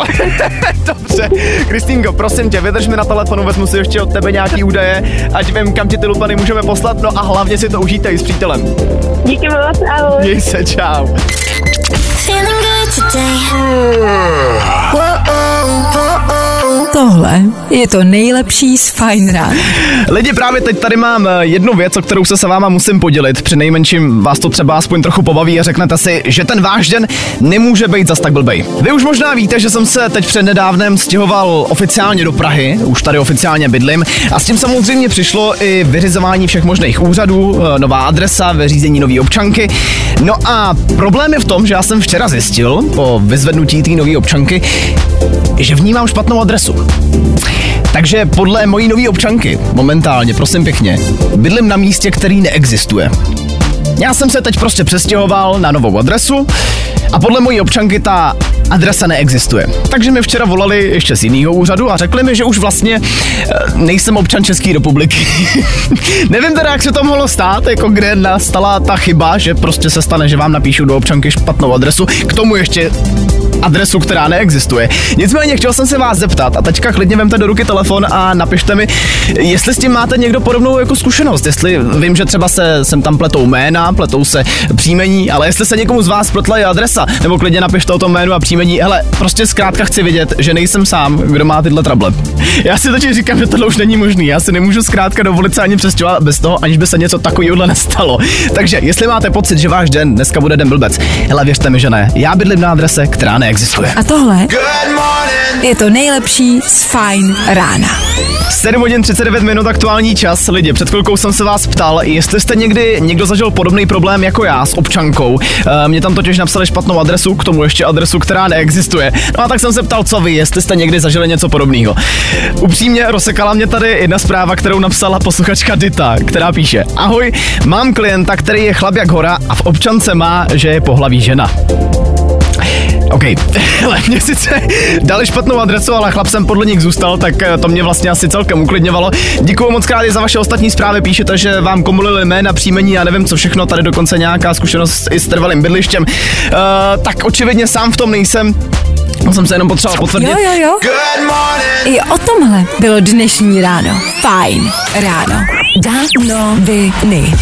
Dobře. 0.86 1.28
Kristýnko, 1.68 2.12
prosím 2.12 2.50
tě, 2.50 2.60
vydrž 2.60 2.86
mi 2.86 2.96
na 2.96 3.04
telefonu, 3.04 3.44
vezmu 3.44 3.66
si 3.66 3.78
ještě 3.78 4.02
od 4.02 4.12
tebe 4.12 4.32
nějaký 4.32 4.64
údaje, 4.64 5.28
ať 5.34 5.52
vím, 5.52 5.72
kam 5.72 5.88
ti 5.88 5.98
ty 5.98 6.06
lupany 6.06 6.36
můžeme 6.36 6.62
poslat, 6.62 7.02
no 7.02 7.10
a 7.16 7.22
hlavně 7.22 7.58
si 7.58 7.68
to 7.68 7.80
užijte 7.80 8.08
i 8.10 8.18
s 8.18 8.22
přítelem. 8.22 8.74
Díky 9.24 9.48
moc, 9.48 9.82
ahoj. 9.98 10.20
Měj 10.22 10.40
se, 10.40 10.64
čau. 10.64 11.06
Feeling 12.26 12.48
good 12.62 12.94
today. 13.12 13.61
Tohle 16.92 17.42
je 17.70 17.88
to 17.88 18.04
nejlepší 18.04 18.78
z 18.78 18.90
Fine 18.90 19.32
Rána. 19.32 19.62
Lidi, 20.10 20.32
právě 20.32 20.60
teď 20.60 20.78
tady 20.78 20.96
mám 20.96 21.26
eh, 21.26 21.30
jednu 21.40 21.74
věc, 21.74 21.96
o 21.96 22.02
kterou 22.02 22.24
se 22.24 22.36
se 22.36 22.48
váma 22.48 22.68
musím 22.68 23.00
podělit. 23.00 23.42
Při 23.42 23.56
nejmenším 23.56 24.22
vás 24.22 24.38
to 24.38 24.48
třeba 24.48 24.76
aspoň 24.76 25.02
trochu 25.02 25.22
pobaví 25.22 25.60
a 25.60 25.62
řeknete 25.62 25.98
si, 25.98 26.22
že 26.26 26.44
ten 26.44 26.60
váš 26.60 26.88
den 26.88 27.06
nemůže 27.40 27.88
být 27.88 28.08
zas 28.08 28.20
tak 28.20 28.32
blbej. 28.32 28.64
Vy 28.80 28.92
už 28.92 29.04
možná 29.04 29.34
víte, 29.34 29.60
že 29.60 29.70
jsem 29.70 29.86
se 29.86 30.08
teď 30.08 30.26
před 30.26 30.42
nedávnem 30.42 30.98
stěhoval 30.98 31.66
oficiálně 31.68 32.24
do 32.24 32.32
Prahy, 32.32 32.78
už 32.84 33.02
tady 33.02 33.18
oficiálně 33.18 33.68
bydlím 33.68 34.04
a 34.32 34.40
s 34.40 34.44
tím 34.44 34.58
samozřejmě 34.58 35.08
přišlo 35.08 35.62
i 35.64 35.84
vyřizování 35.84 36.46
všech 36.46 36.64
možných 36.64 37.02
úřadů, 37.02 37.60
eh, 37.62 37.78
nová 37.78 38.00
adresa, 38.00 38.52
vyřízení 38.52 39.00
nové 39.00 39.20
občanky. 39.20 39.68
No 40.20 40.34
a 40.44 40.74
problém 40.96 41.32
je 41.32 41.40
v 41.40 41.44
tom, 41.44 41.66
že 41.66 41.74
já 41.74 41.82
jsem 41.82 42.00
včera 42.00 42.28
zjistil 42.28 42.82
po 42.94 43.20
vyzvednutí 43.24 43.82
té 43.82 43.90
nové 43.90 44.16
občanky, 44.16 44.62
že 45.58 45.74
v 45.74 45.80
ní 45.80 45.92
mám 45.92 46.06
špatnou 46.06 46.40
adresu. 46.40 46.81
Takže 47.92 48.26
podle 48.26 48.66
mojí 48.66 48.88
nové 48.88 49.08
občanky, 49.08 49.58
momentálně, 49.72 50.34
prosím 50.34 50.64
pěkně, 50.64 50.98
bydlím 51.36 51.68
na 51.68 51.76
místě, 51.76 52.10
který 52.10 52.40
neexistuje. 52.40 53.10
Já 53.98 54.14
jsem 54.14 54.30
se 54.30 54.40
teď 54.40 54.58
prostě 54.58 54.84
přestěhoval 54.84 55.58
na 55.58 55.72
novou 55.72 55.98
adresu 55.98 56.46
a 57.12 57.18
podle 57.18 57.40
mojí 57.40 57.60
občanky 57.60 58.00
ta 58.00 58.36
adresa 58.70 59.06
neexistuje. 59.06 59.66
Takže 59.90 60.10
mi 60.10 60.22
včera 60.22 60.44
volali 60.44 60.88
ještě 60.88 61.16
z 61.16 61.24
jiného 61.24 61.52
úřadu 61.52 61.92
a 61.92 61.96
řekli 61.96 62.22
mi, 62.22 62.34
že 62.34 62.44
už 62.44 62.58
vlastně 62.58 63.00
eh, 63.00 63.54
nejsem 63.74 64.16
občan 64.16 64.44
České 64.44 64.72
republiky. 64.72 65.26
Nevím 66.28 66.54
teda, 66.54 66.72
jak 66.72 66.82
se 66.82 66.92
to 66.92 67.04
mohlo 67.04 67.28
stát, 67.28 67.66
jako 67.66 67.88
kde 67.88 68.16
nastala 68.16 68.80
ta 68.80 68.96
chyba, 68.96 69.38
že 69.38 69.54
prostě 69.54 69.90
se 69.90 70.02
stane, 70.02 70.28
že 70.28 70.36
vám 70.36 70.52
napíšu 70.52 70.84
do 70.84 70.96
občanky 70.96 71.30
špatnou 71.30 71.74
adresu, 71.74 72.06
k 72.06 72.32
tomu 72.32 72.56
ještě 72.56 72.90
adresu, 73.62 73.98
která 73.98 74.28
neexistuje. 74.28 74.88
Nicméně 75.16 75.56
chtěl 75.56 75.72
jsem 75.72 75.86
se 75.86 75.98
vás 75.98 76.18
zeptat 76.18 76.56
a 76.56 76.62
teďka 76.62 76.92
klidně 76.92 77.16
vemte 77.16 77.38
do 77.38 77.46
ruky 77.46 77.64
telefon 77.64 78.06
a 78.10 78.34
napište 78.34 78.74
mi, 78.74 78.86
jestli 79.38 79.74
s 79.74 79.78
tím 79.78 79.92
máte 79.92 80.16
někdo 80.16 80.40
podobnou 80.40 80.78
jako 80.78 80.96
zkušenost. 80.96 81.46
Jestli 81.46 81.78
vím, 81.98 82.16
že 82.16 82.24
třeba 82.24 82.48
se 82.48 82.84
sem 82.84 83.02
tam 83.02 83.18
pletou 83.18 83.46
jména, 83.46 83.92
pletou 83.92 84.24
se 84.24 84.44
příjmení, 84.76 85.30
ale 85.30 85.48
jestli 85.48 85.66
se 85.66 85.76
někomu 85.76 86.02
z 86.02 86.08
vás 86.08 86.30
pletla 86.30 86.58
i 86.58 86.64
adresa, 86.64 87.06
nebo 87.22 87.38
klidně 87.38 87.60
napište 87.60 87.92
o 87.92 87.98
tom 87.98 88.12
jménu 88.12 88.32
a 88.32 88.40
příjmení, 88.40 88.80
hele, 88.80 89.02
prostě 89.18 89.46
zkrátka 89.46 89.84
chci 89.84 90.02
vidět, 90.02 90.34
že 90.38 90.54
nejsem 90.54 90.86
sám, 90.86 91.16
kdo 91.16 91.44
má 91.44 91.62
tyhle 91.62 91.82
trable. 91.82 92.12
Já 92.64 92.78
si 92.78 92.88
totiž 92.88 93.16
říkám, 93.16 93.38
že 93.38 93.46
tohle 93.46 93.66
už 93.66 93.76
není 93.76 93.96
možný. 93.96 94.26
Já 94.26 94.40
si 94.40 94.52
nemůžu 94.52 94.82
zkrátka 94.82 95.22
dovolit 95.22 95.54
se 95.54 95.62
ani 95.62 95.76
přestěhovat 95.76 96.22
bez 96.22 96.38
toho, 96.38 96.64
aniž 96.64 96.76
by 96.76 96.86
se 96.86 96.98
něco 96.98 97.18
takového 97.18 97.66
nestalo. 97.66 98.18
Takže 98.54 98.78
jestli 98.82 99.06
máte 99.06 99.30
pocit, 99.30 99.58
že 99.58 99.68
váš 99.68 99.90
den 99.90 100.14
dneska 100.14 100.40
bude 100.40 100.56
den 100.56 100.68
blbec, 100.68 100.98
hele, 101.28 101.44
věřte 101.44 101.70
mi, 101.70 101.80
že 101.80 101.90
ne. 101.90 102.10
Já 102.14 102.36
bydlím 102.36 102.60
na 102.60 102.72
adrese, 102.72 103.06
která 103.06 103.38
neexistuje. 103.52 103.92
A 103.96 104.02
tohle 104.02 104.46
je 105.62 105.76
to 105.76 105.90
nejlepší 105.90 106.60
z 106.60 106.84
Fine 106.84 107.34
Rána. 107.54 107.88
7 108.50 108.80
hodin 108.80 109.02
39 109.02 109.42
minut 109.42 109.66
aktuální 109.66 110.14
čas. 110.14 110.48
Lidi, 110.48 110.72
před 110.72 110.88
chvilkou 110.88 111.16
jsem 111.16 111.32
se 111.32 111.44
vás 111.44 111.66
ptal, 111.66 112.00
jestli 112.02 112.40
jste 112.40 112.56
někdy 112.56 112.96
někdo 113.00 113.26
zažil 113.26 113.50
podobný 113.50 113.86
problém 113.86 114.24
jako 114.24 114.44
já 114.44 114.66
s 114.66 114.78
občankou. 114.78 115.38
E, 115.84 115.88
mě 115.88 116.00
tam 116.00 116.14
totiž 116.14 116.38
napsali 116.38 116.66
špatnou 116.66 117.00
adresu, 117.00 117.34
k 117.34 117.44
tomu 117.44 117.62
ještě 117.62 117.84
adresu, 117.84 118.18
která 118.18 118.48
neexistuje. 118.48 119.12
No 119.38 119.44
a 119.44 119.48
tak 119.48 119.60
jsem 119.60 119.72
se 119.72 119.82
ptal, 119.82 120.04
co 120.04 120.20
vy, 120.20 120.32
jestli 120.32 120.62
jste 120.62 120.76
někdy 120.76 121.00
zažili 121.00 121.28
něco 121.28 121.48
podobného. 121.48 121.94
Upřímně 122.60 123.06
rozsekala 123.08 123.54
mě 123.54 123.66
tady 123.66 123.88
jedna 123.88 124.18
zpráva, 124.18 124.56
kterou 124.56 124.78
napsala 124.78 125.18
posluchačka 125.18 125.74
Dita, 125.74 126.16
která 126.26 126.52
píše: 126.52 126.84
Ahoj, 126.96 127.32
mám 127.64 127.94
klienta, 127.94 128.36
který 128.36 128.64
je 128.64 128.74
chlap 128.74 128.94
jak 128.94 129.10
hora 129.10 129.38
a 129.48 129.54
v 129.54 129.60
občance 129.60 130.14
má, 130.14 130.46
že 130.54 130.68
je 130.68 130.80
pohlaví 130.80 131.20
žena. 131.20 131.50
OK, 133.12 133.24
mě 134.08 134.20
sice 134.20 134.60
dali 135.02 135.26
špatnou 135.26 135.58
adresu, 135.58 135.94
ale 135.94 136.12
chlap 136.12 136.26
jsem 136.26 136.46
podle 136.46 136.66
nich 136.66 136.80
zůstal, 136.80 137.18
tak 137.18 137.42
eh, 137.42 137.58
to 137.58 137.68
mě 137.68 137.82
vlastně 137.82 138.10
asi 138.10 138.28
celkem 138.28 138.62
uklidňovalo. 138.62 139.10
Děkuji 139.40 139.70
moc 139.70 139.86
krát 139.86 140.02
i 140.02 140.10
za 140.10 140.20
vaše 140.20 140.38
ostatní 140.38 140.70
zprávy, 140.70 141.02
píšete, 141.02 141.38
že 141.38 141.60
vám 141.60 141.82
komulili 141.82 142.24
jména, 142.24 142.52
příjmení 142.52 142.98
a 142.98 143.04
nevím 143.04 143.24
co 143.24 143.36
všechno, 143.36 143.66
tady 143.66 143.82
dokonce 143.82 144.18
nějaká 144.18 144.54
zkušenost 144.54 145.08
i 145.10 145.20
s 145.20 145.28
trvalým 145.28 145.62
bydlištěm. 145.62 146.02
Uh, 146.02 147.02
tak 147.02 147.24
očividně 147.24 147.66
sám 147.66 147.92
v 147.92 147.96
tom 147.96 148.10
nejsem, 148.10 148.54
to 149.24 149.32
jsem 149.32 149.46
se 149.46 149.54
jenom 149.54 149.68
potřeboval 149.68 149.98
potvrdit. 150.00 150.28
Jo, 150.28 150.36
jo, 150.38 150.52
jo. 150.62 150.78
I 151.84 152.00
o 152.00 152.18
tomhle 152.18 152.64
bylo 152.80 153.00
dnešní 153.00 153.62
ráno. 153.62 154.00
Fajn 154.20 154.72
ráno. 154.94 155.34
Danoviny. 155.84 157.32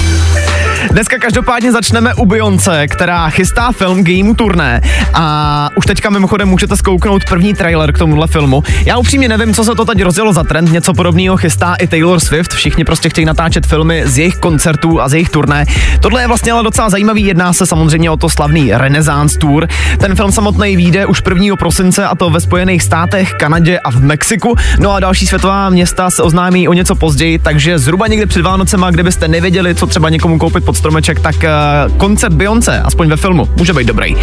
Dneska 0.88 1.18
každopádně 1.18 1.72
začneme 1.72 2.14
u 2.14 2.26
Beyoncé, 2.26 2.88
která 2.88 3.30
chystá 3.30 3.72
film 3.72 4.04
k 4.04 4.08
jejímu 4.08 4.34
turné 4.34 4.80
a 5.14 5.68
už 5.76 5.86
teďka 5.86 6.10
mimochodem 6.10 6.48
můžete 6.48 6.76
zkouknout 6.76 7.24
první 7.24 7.54
trailer 7.54 7.92
k 7.92 7.98
tomuhle 7.98 8.26
filmu. 8.26 8.62
Já 8.86 8.96
upřímně 8.96 9.28
nevím, 9.28 9.54
co 9.54 9.64
se 9.64 9.74
to 9.74 9.84
teď 9.84 10.02
rozjelo 10.02 10.32
za 10.32 10.44
trend, 10.44 10.72
něco 10.72 10.94
podobného 10.94 11.36
chystá 11.36 11.74
i 11.74 11.86
Taylor 11.86 12.20
Swift, 12.20 12.52
všichni 12.52 12.84
prostě 12.84 13.08
chtějí 13.08 13.24
natáčet 13.24 13.66
filmy 13.66 14.02
z 14.06 14.18
jejich 14.18 14.36
koncertů 14.36 15.00
a 15.00 15.08
z 15.08 15.12
jejich 15.12 15.28
turné. 15.28 15.66
Tohle 16.00 16.20
je 16.22 16.26
vlastně 16.26 16.52
ale 16.52 16.62
docela 16.62 16.90
zajímavý, 16.90 17.26
jedná 17.26 17.52
se 17.52 17.66
samozřejmě 17.66 18.10
o 18.10 18.16
to 18.16 18.28
slavný 18.28 18.72
Renaissance 18.74 19.38
Tour. 19.38 19.68
Ten 19.98 20.16
film 20.16 20.32
samotný 20.32 20.76
vyjde 20.76 21.06
už 21.06 21.22
1. 21.28 21.56
prosince 21.56 22.06
a 22.06 22.14
to 22.14 22.30
ve 22.30 22.40
Spojených 22.40 22.82
státech, 22.82 23.32
Kanadě 23.32 23.78
a 23.78 23.90
v 23.90 24.00
Mexiku. 24.00 24.56
No 24.78 24.92
a 24.92 25.00
další 25.00 25.26
světová 25.26 25.70
města 25.70 26.10
se 26.10 26.22
oznámí 26.22 26.68
o 26.68 26.72
něco 26.72 26.94
později, 26.94 27.38
takže 27.38 27.78
zhruba 27.78 28.06
někde 28.06 28.26
před 28.26 28.42
Vánocema, 28.42 28.90
kdybyste 28.90 29.28
nevěděli, 29.28 29.74
co 29.74 29.86
třeba 29.86 30.08
někomu 30.08 30.38
koupit 30.38 30.64
pod 30.70 30.76
stromeček, 30.76 31.20
tak 31.20 31.36
uh, 31.42 31.90
koncert 31.98 32.34
Beyoncé, 32.34 32.78
aspoň 32.78 33.08
ve 33.08 33.16
filmu, 33.16 33.48
může 33.56 33.72
být 33.72 33.86
dobrý. 33.86 34.14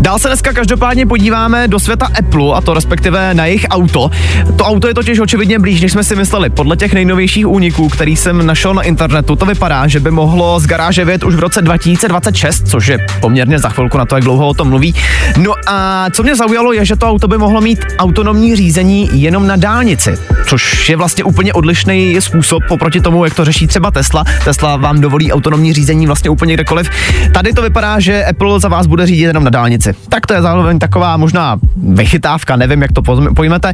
Dál 0.00 0.18
se 0.18 0.28
dneska 0.28 0.52
každopádně 0.52 1.06
podíváme 1.06 1.68
do 1.68 1.78
světa 1.78 2.08
Apple, 2.18 2.54
a 2.54 2.60
to 2.60 2.74
respektive 2.74 3.34
na 3.34 3.46
jejich 3.46 3.66
auto. 3.70 4.10
To 4.56 4.64
auto 4.64 4.88
je 4.88 4.94
totiž 4.94 5.20
očividně 5.20 5.58
blíž, 5.58 5.80
než 5.80 5.92
jsme 5.92 6.04
si 6.04 6.16
mysleli. 6.16 6.50
Podle 6.50 6.76
těch 6.76 6.92
nejnovějších 6.92 7.46
úniků, 7.46 7.88
který 7.88 8.16
jsem 8.16 8.46
našel 8.46 8.74
na 8.74 8.82
internetu, 8.82 9.36
to 9.36 9.46
vypadá, 9.46 9.86
že 9.86 10.00
by 10.00 10.10
mohlo 10.10 10.60
z 10.60 10.66
garáže 10.66 11.04
vyjet 11.04 11.24
už 11.24 11.34
v 11.34 11.38
roce 11.38 11.62
2026, 11.62 12.68
což 12.68 12.86
je 12.86 12.98
poměrně 13.20 13.58
za 13.58 13.68
chvilku 13.68 13.98
na 13.98 14.04
to, 14.04 14.14
jak 14.14 14.24
dlouho 14.24 14.48
o 14.48 14.54
tom 14.54 14.68
mluví. 14.68 14.94
No 15.36 15.52
a 15.66 16.06
co 16.10 16.22
mě 16.22 16.36
zaujalo, 16.36 16.72
je, 16.72 16.84
že 16.84 16.96
to 16.96 17.08
auto 17.08 17.28
by 17.28 17.38
mohlo 17.38 17.60
mít 17.60 17.78
autonomní 17.98 18.56
řízení 18.56 19.08
jenom 19.12 19.46
na 19.46 19.56
dálnici, 19.56 20.14
což 20.48 20.88
je 20.88 20.96
vlastně 20.96 21.24
úplně 21.24 21.52
odlišný 21.52 22.16
způsob 22.20 22.62
oproti 22.68 23.00
tomu, 23.00 23.24
jak 23.24 23.34
to 23.34 23.44
řeší 23.44 23.66
třeba 23.66 23.90
Tesla. 23.90 24.24
Tesla 24.44 24.76
vám 24.76 25.00
dovolí 25.00 25.32
autonomní 25.32 25.72
řízení 25.72 26.06
vlastně 26.06 26.30
úplně 26.30 26.54
kdekoliv. 26.54 26.90
Tady 27.34 27.52
to 27.52 27.62
vypadá, 27.62 28.00
že 28.00 28.24
Apple 28.24 28.60
za 28.60 28.68
vás 28.68 28.86
bude 28.86 29.06
řídit 29.06 29.22
jenom 29.22 29.44
na 29.44 29.50
dálnici. 29.50 29.85
Tak 30.08 30.26
to 30.26 30.34
je 30.34 30.42
zároveň 30.42 30.78
taková 30.78 31.16
možná 31.16 31.58
vychytávka, 31.76 32.56
nevím, 32.56 32.82
jak 32.82 32.92
to 32.92 33.02
pojmete. 33.34 33.72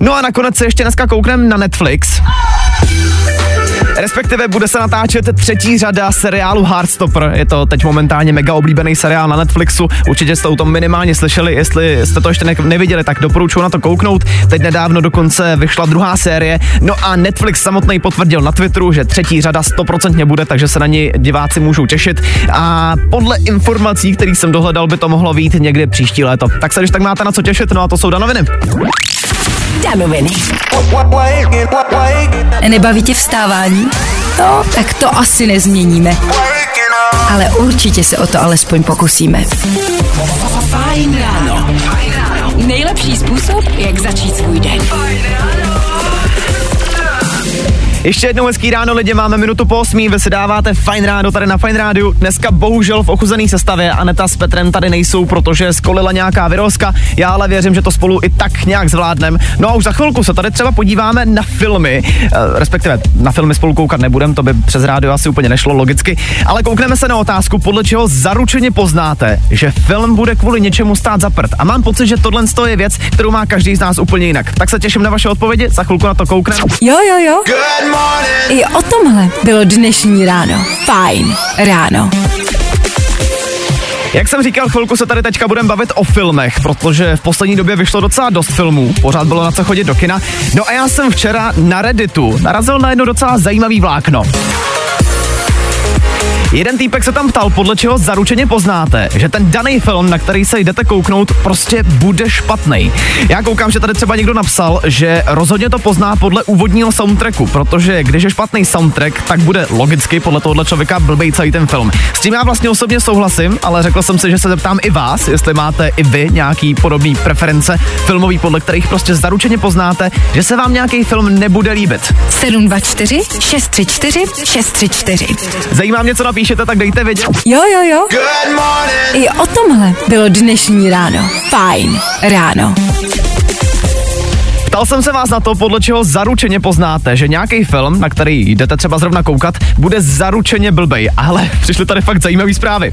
No 0.00 0.14
a 0.14 0.22
nakonec 0.22 0.56
se 0.56 0.64
ještě 0.64 0.82
dneska 0.82 1.06
koukneme 1.06 1.48
na 1.48 1.56
Netflix. 1.56 2.20
Respektive 3.96 4.48
bude 4.48 4.68
se 4.68 4.78
natáčet 4.78 5.36
třetí 5.36 5.78
řada 5.78 6.12
seriálu 6.12 6.64
Heartstopper. 6.64 7.32
Je 7.34 7.46
to 7.46 7.66
teď 7.66 7.84
momentálně 7.84 8.32
mega 8.32 8.54
oblíbený 8.54 8.96
seriál 8.96 9.28
na 9.28 9.36
Netflixu. 9.36 9.88
Určitě 10.08 10.36
jste 10.36 10.48
o 10.48 10.56
tom 10.56 10.72
minimálně 10.72 11.14
slyšeli. 11.14 11.54
Jestli 11.54 12.06
jste 12.06 12.20
to 12.20 12.28
ještě 12.28 12.44
ne- 12.44 12.54
neviděli, 12.62 13.04
tak 13.04 13.20
doporučuji 13.20 13.62
na 13.62 13.70
to 13.70 13.80
kouknout. 13.80 14.24
Teď 14.50 14.62
nedávno 14.62 15.00
dokonce 15.00 15.56
vyšla 15.56 15.86
druhá 15.86 16.16
série. 16.16 16.58
No 16.80 16.94
a 17.02 17.16
Netflix 17.16 17.62
samotný 17.62 17.98
potvrdil 17.98 18.40
na 18.40 18.52
Twitteru, 18.52 18.92
že 18.92 19.04
třetí 19.04 19.40
řada 19.40 19.62
stoprocentně 19.62 20.24
bude, 20.24 20.44
takže 20.44 20.68
se 20.68 20.78
na 20.78 20.86
ní 20.86 21.12
diváci 21.18 21.60
můžou 21.60 21.86
těšit. 21.86 22.22
A 22.52 22.94
podle 23.10 23.36
informací, 23.46 24.12
které 24.16 24.34
jsem 24.34 24.52
dohledal, 24.52 24.86
by 24.86 24.96
to 24.96 25.08
mohlo 25.08 25.34
být 25.34 25.54
někdy 25.54 25.86
příští 25.86 26.24
léto. 26.24 26.46
Tak 26.60 26.72
se 26.72 26.80
když 26.80 26.90
tak 26.90 27.02
máte 27.02 27.24
na 27.24 27.32
co 27.32 27.42
těšit, 27.42 27.70
no 27.72 27.82
a 27.82 27.88
to 27.88 27.98
jsou 27.98 28.10
danoviny. 28.10 28.40
Danoviny. 29.82 30.30
Nebaví 32.68 33.02
tě 33.02 33.14
vstávání? 33.14 33.90
No, 34.38 34.64
tak 34.74 34.94
to 34.94 35.18
asi 35.18 35.46
nezměníme. 35.46 36.16
Ale 37.32 37.50
určitě 37.50 38.04
se 38.04 38.18
o 38.18 38.26
to 38.26 38.42
alespoň 38.42 38.82
pokusíme. 38.82 39.44
Fajn 40.70 41.18
ráno. 41.18 41.68
Nejlepší 42.56 43.16
způsob, 43.16 43.64
jak 43.78 43.98
začít 43.98 44.36
svůj 44.36 44.60
den. 44.60 44.78
Ještě 48.06 48.26
jednou 48.26 48.46
hezký 48.46 48.70
ráno 48.70 48.94
lidi, 48.94 49.14
máme 49.14 49.36
minutu 49.36 49.64
po 49.64 49.78
8, 49.78 50.10
vy 50.10 50.20
si 50.20 50.30
dáváte 50.30 50.74
fajn 50.74 51.04
ráno 51.04 51.32
tady 51.32 51.46
na 51.46 51.58
Fajn 51.58 51.76
rádiu. 51.76 52.12
Dneska 52.12 52.50
bohužel 52.50 53.02
v 53.02 53.08
ochuzený 53.08 53.48
sestavě 53.48 53.90
Aneta 53.90 54.28
s 54.28 54.36
Petrem 54.36 54.72
tady 54.72 54.90
nejsou, 54.90 55.26
protože 55.26 55.72
skolila 55.72 56.12
nějaká 56.12 56.48
vyrozka. 56.48 56.94
Já 57.16 57.28
ale 57.28 57.48
věřím, 57.48 57.74
že 57.74 57.82
to 57.82 57.90
spolu 57.90 58.20
i 58.22 58.30
tak 58.30 58.64
nějak 58.64 58.90
zvládnem. 58.90 59.38
No 59.58 59.68
a 59.68 59.74
už 59.74 59.84
za 59.84 59.92
chvilku 59.92 60.24
se 60.24 60.34
tady 60.34 60.50
třeba 60.50 60.72
podíváme 60.72 61.26
na 61.26 61.42
filmy, 61.42 62.02
eh, 62.04 62.30
respektive 62.54 63.00
na 63.14 63.32
filmy 63.32 63.54
spolu 63.54 63.74
koukat 63.74 64.00
nebudem, 64.00 64.34
to 64.34 64.42
by 64.42 64.54
přes 64.54 64.84
rádio 64.84 65.12
asi 65.12 65.28
úplně 65.28 65.48
nešlo 65.48 65.74
logicky, 65.74 66.16
ale 66.46 66.62
koukneme 66.62 66.96
se 66.96 67.08
na 67.08 67.16
otázku, 67.16 67.58
podle 67.58 67.84
čeho 67.84 68.08
zaručeně 68.08 68.70
poznáte, 68.70 69.40
že 69.50 69.70
film 69.70 70.16
bude 70.16 70.34
kvůli 70.34 70.60
něčemu 70.60 70.96
stát 70.96 71.20
za 71.20 71.30
prd. 71.30 71.50
A 71.58 71.64
mám 71.64 71.82
pocit, 71.82 72.06
že 72.06 72.16
tohle 72.16 72.44
je 72.66 72.76
věc, 72.76 72.96
kterou 72.96 73.30
má 73.30 73.46
každý 73.46 73.76
z 73.76 73.80
nás 73.80 73.98
úplně 73.98 74.26
jinak. 74.26 74.54
Tak 74.54 74.70
se 74.70 74.78
těším 74.78 75.02
na 75.02 75.10
vaše 75.10 75.28
odpovědi, 75.28 75.68
za 75.68 75.84
chvilku 75.84 76.06
na 76.06 76.14
to 76.14 76.26
koukneme. 76.26 76.60
Jo, 76.80 76.96
jo, 77.08 77.18
jo. 77.26 77.42
I 78.48 78.64
o 78.64 78.82
tomhle 78.82 79.28
bylo 79.44 79.64
dnešní 79.64 80.26
ráno. 80.26 80.64
Fajn 80.84 81.36
ráno. 81.58 82.10
Jak 84.14 84.28
jsem 84.28 84.42
říkal, 84.42 84.68
chvilku 84.68 84.96
se 84.96 85.06
tady 85.06 85.22
teďka 85.22 85.48
budeme 85.48 85.68
bavit 85.68 85.92
o 85.94 86.04
filmech, 86.04 86.60
protože 86.60 87.16
v 87.16 87.20
poslední 87.20 87.56
době 87.56 87.76
vyšlo 87.76 88.00
docela 88.00 88.30
dost 88.30 88.52
filmů, 88.52 88.94
pořád 89.00 89.26
bylo 89.26 89.44
na 89.44 89.52
co 89.52 89.64
chodit 89.64 89.84
do 89.84 89.94
kina. 89.94 90.20
No 90.54 90.68
a 90.68 90.72
já 90.72 90.88
jsem 90.88 91.10
včera 91.10 91.52
na 91.56 91.82
Redditu 91.82 92.38
narazil 92.38 92.78
na 92.78 92.90
jedno 92.90 93.04
docela 93.04 93.38
zajímavý 93.38 93.80
vlákno. 93.80 94.22
Jeden 96.56 96.78
týpek 96.78 97.04
se 97.04 97.12
tam 97.12 97.28
ptal, 97.28 97.50
podle 97.50 97.76
čeho 97.76 97.98
zaručeně 97.98 98.46
poznáte, 98.46 99.08
že 99.16 99.28
ten 99.28 99.50
daný 99.50 99.80
film, 99.80 100.10
na 100.10 100.18
který 100.18 100.44
se 100.44 100.60
jdete 100.60 100.84
kouknout, 100.84 101.32
prostě 101.42 101.82
bude 101.82 102.30
špatný. 102.30 102.92
Já 103.28 103.42
koukám, 103.42 103.70
že 103.70 103.80
tady 103.80 103.94
třeba 103.94 104.16
někdo 104.16 104.34
napsal, 104.34 104.80
že 104.84 105.22
rozhodně 105.26 105.70
to 105.70 105.78
pozná 105.78 106.16
podle 106.16 106.44
úvodního 106.44 106.92
soundtracku, 106.92 107.46
protože 107.46 108.04
když 108.04 108.22
je 108.22 108.30
špatný 108.30 108.64
soundtrack, 108.64 109.22
tak 109.22 109.40
bude 109.40 109.66
logicky 109.70 110.20
podle 110.20 110.40
tohohle 110.40 110.64
člověka 110.64 111.00
blbej 111.00 111.32
celý 111.32 111.52
ten 111.52 111.66
film. 111.66 111.90
S 112.14 112.20
tím 112.20 112.34
já 112.34 112.44
vlastně 112.44 112.70
osobně 112.70 113.00
souhlasím, 113.00 113.58
ale 113.62 113.82
řekl 113.82 114.02
jsem 114.02 114.18
si, 114.18 114.30
že 114.30 114.38
se 114.38 114.48
zeptám 114.48 114.78
i 114.82 114.90
vás, 114.90 115.28
jestli 115.28 115.54
máte 115.54 115.90
i 115.96 116.02
vy 116.02 116.28
nějaký 116.30 116.74
podobný 116.74 117.14
preference 117.14 117.78
filmový, 118.06 118.38
podle 118.38 118.60
kterých 118.60 118.88
prostě 118.88 119.14
zaručeně 119.14 119.58
poznáte, 119.58 120.10
že 120.34 120.42
se 120.42 120.56
vám 120.56 120.72
nějaký 120.72 121.04
film 121.04 121.38
nebude 121.38 121.72
líbit. 121.72 122.14
724 122.30 123.20
634 123.40 124.24
634. 124.44 125.26
Zajímá 125.72 126.02
mě, 126.02 126.14
co 126.14 126.24
napíšete, 126.46 126.66
tak 126.66 126.78
dejte 126.78 127.04
vědět. 127.04 127.26
Jo, 127.46 127.60
jo, 127.72 127.82
jo. 127.82 128.06
I 129.14 129.28
o 129.28 129.46
tomhle 129.46 129.92
bylo 130.08 130.28
dnešní 130.28 130.90
ráno. 130.90 131.30
Fajn 131.50 132.00
ráno. 132.22 132.74
Ptal 134.66 134.86
jsem 134.86 135.02
se 135.02 135.12
vás 135.12 135.30
na 135.30 135.40
to, 135.40 135.54
podle 135.54 135.80
čeho 135.80 136.04
zaručeně 136.04 136.60
poznáte, 136.60 137.16
že 137.16 137.28
nějaký 137.28 137.64
film, 137.64 138.00
na 138.00 138.08
který 138.08 138.50
jdete 138.50 138.76
třeba 138.76 138.98
zrovna 138.98 139.22
koukat, 139.22 139.54
bude 139.78 140.00
zaručeně 140.00 140.72
blbej, 140.72 141.10
ale 141.16 141.50
přišly 141.60 141.86
tady 141.86 142.00
fakt 142.00 142.22
zajímavé 142.22 142.54
zprávy. 142.54 142.92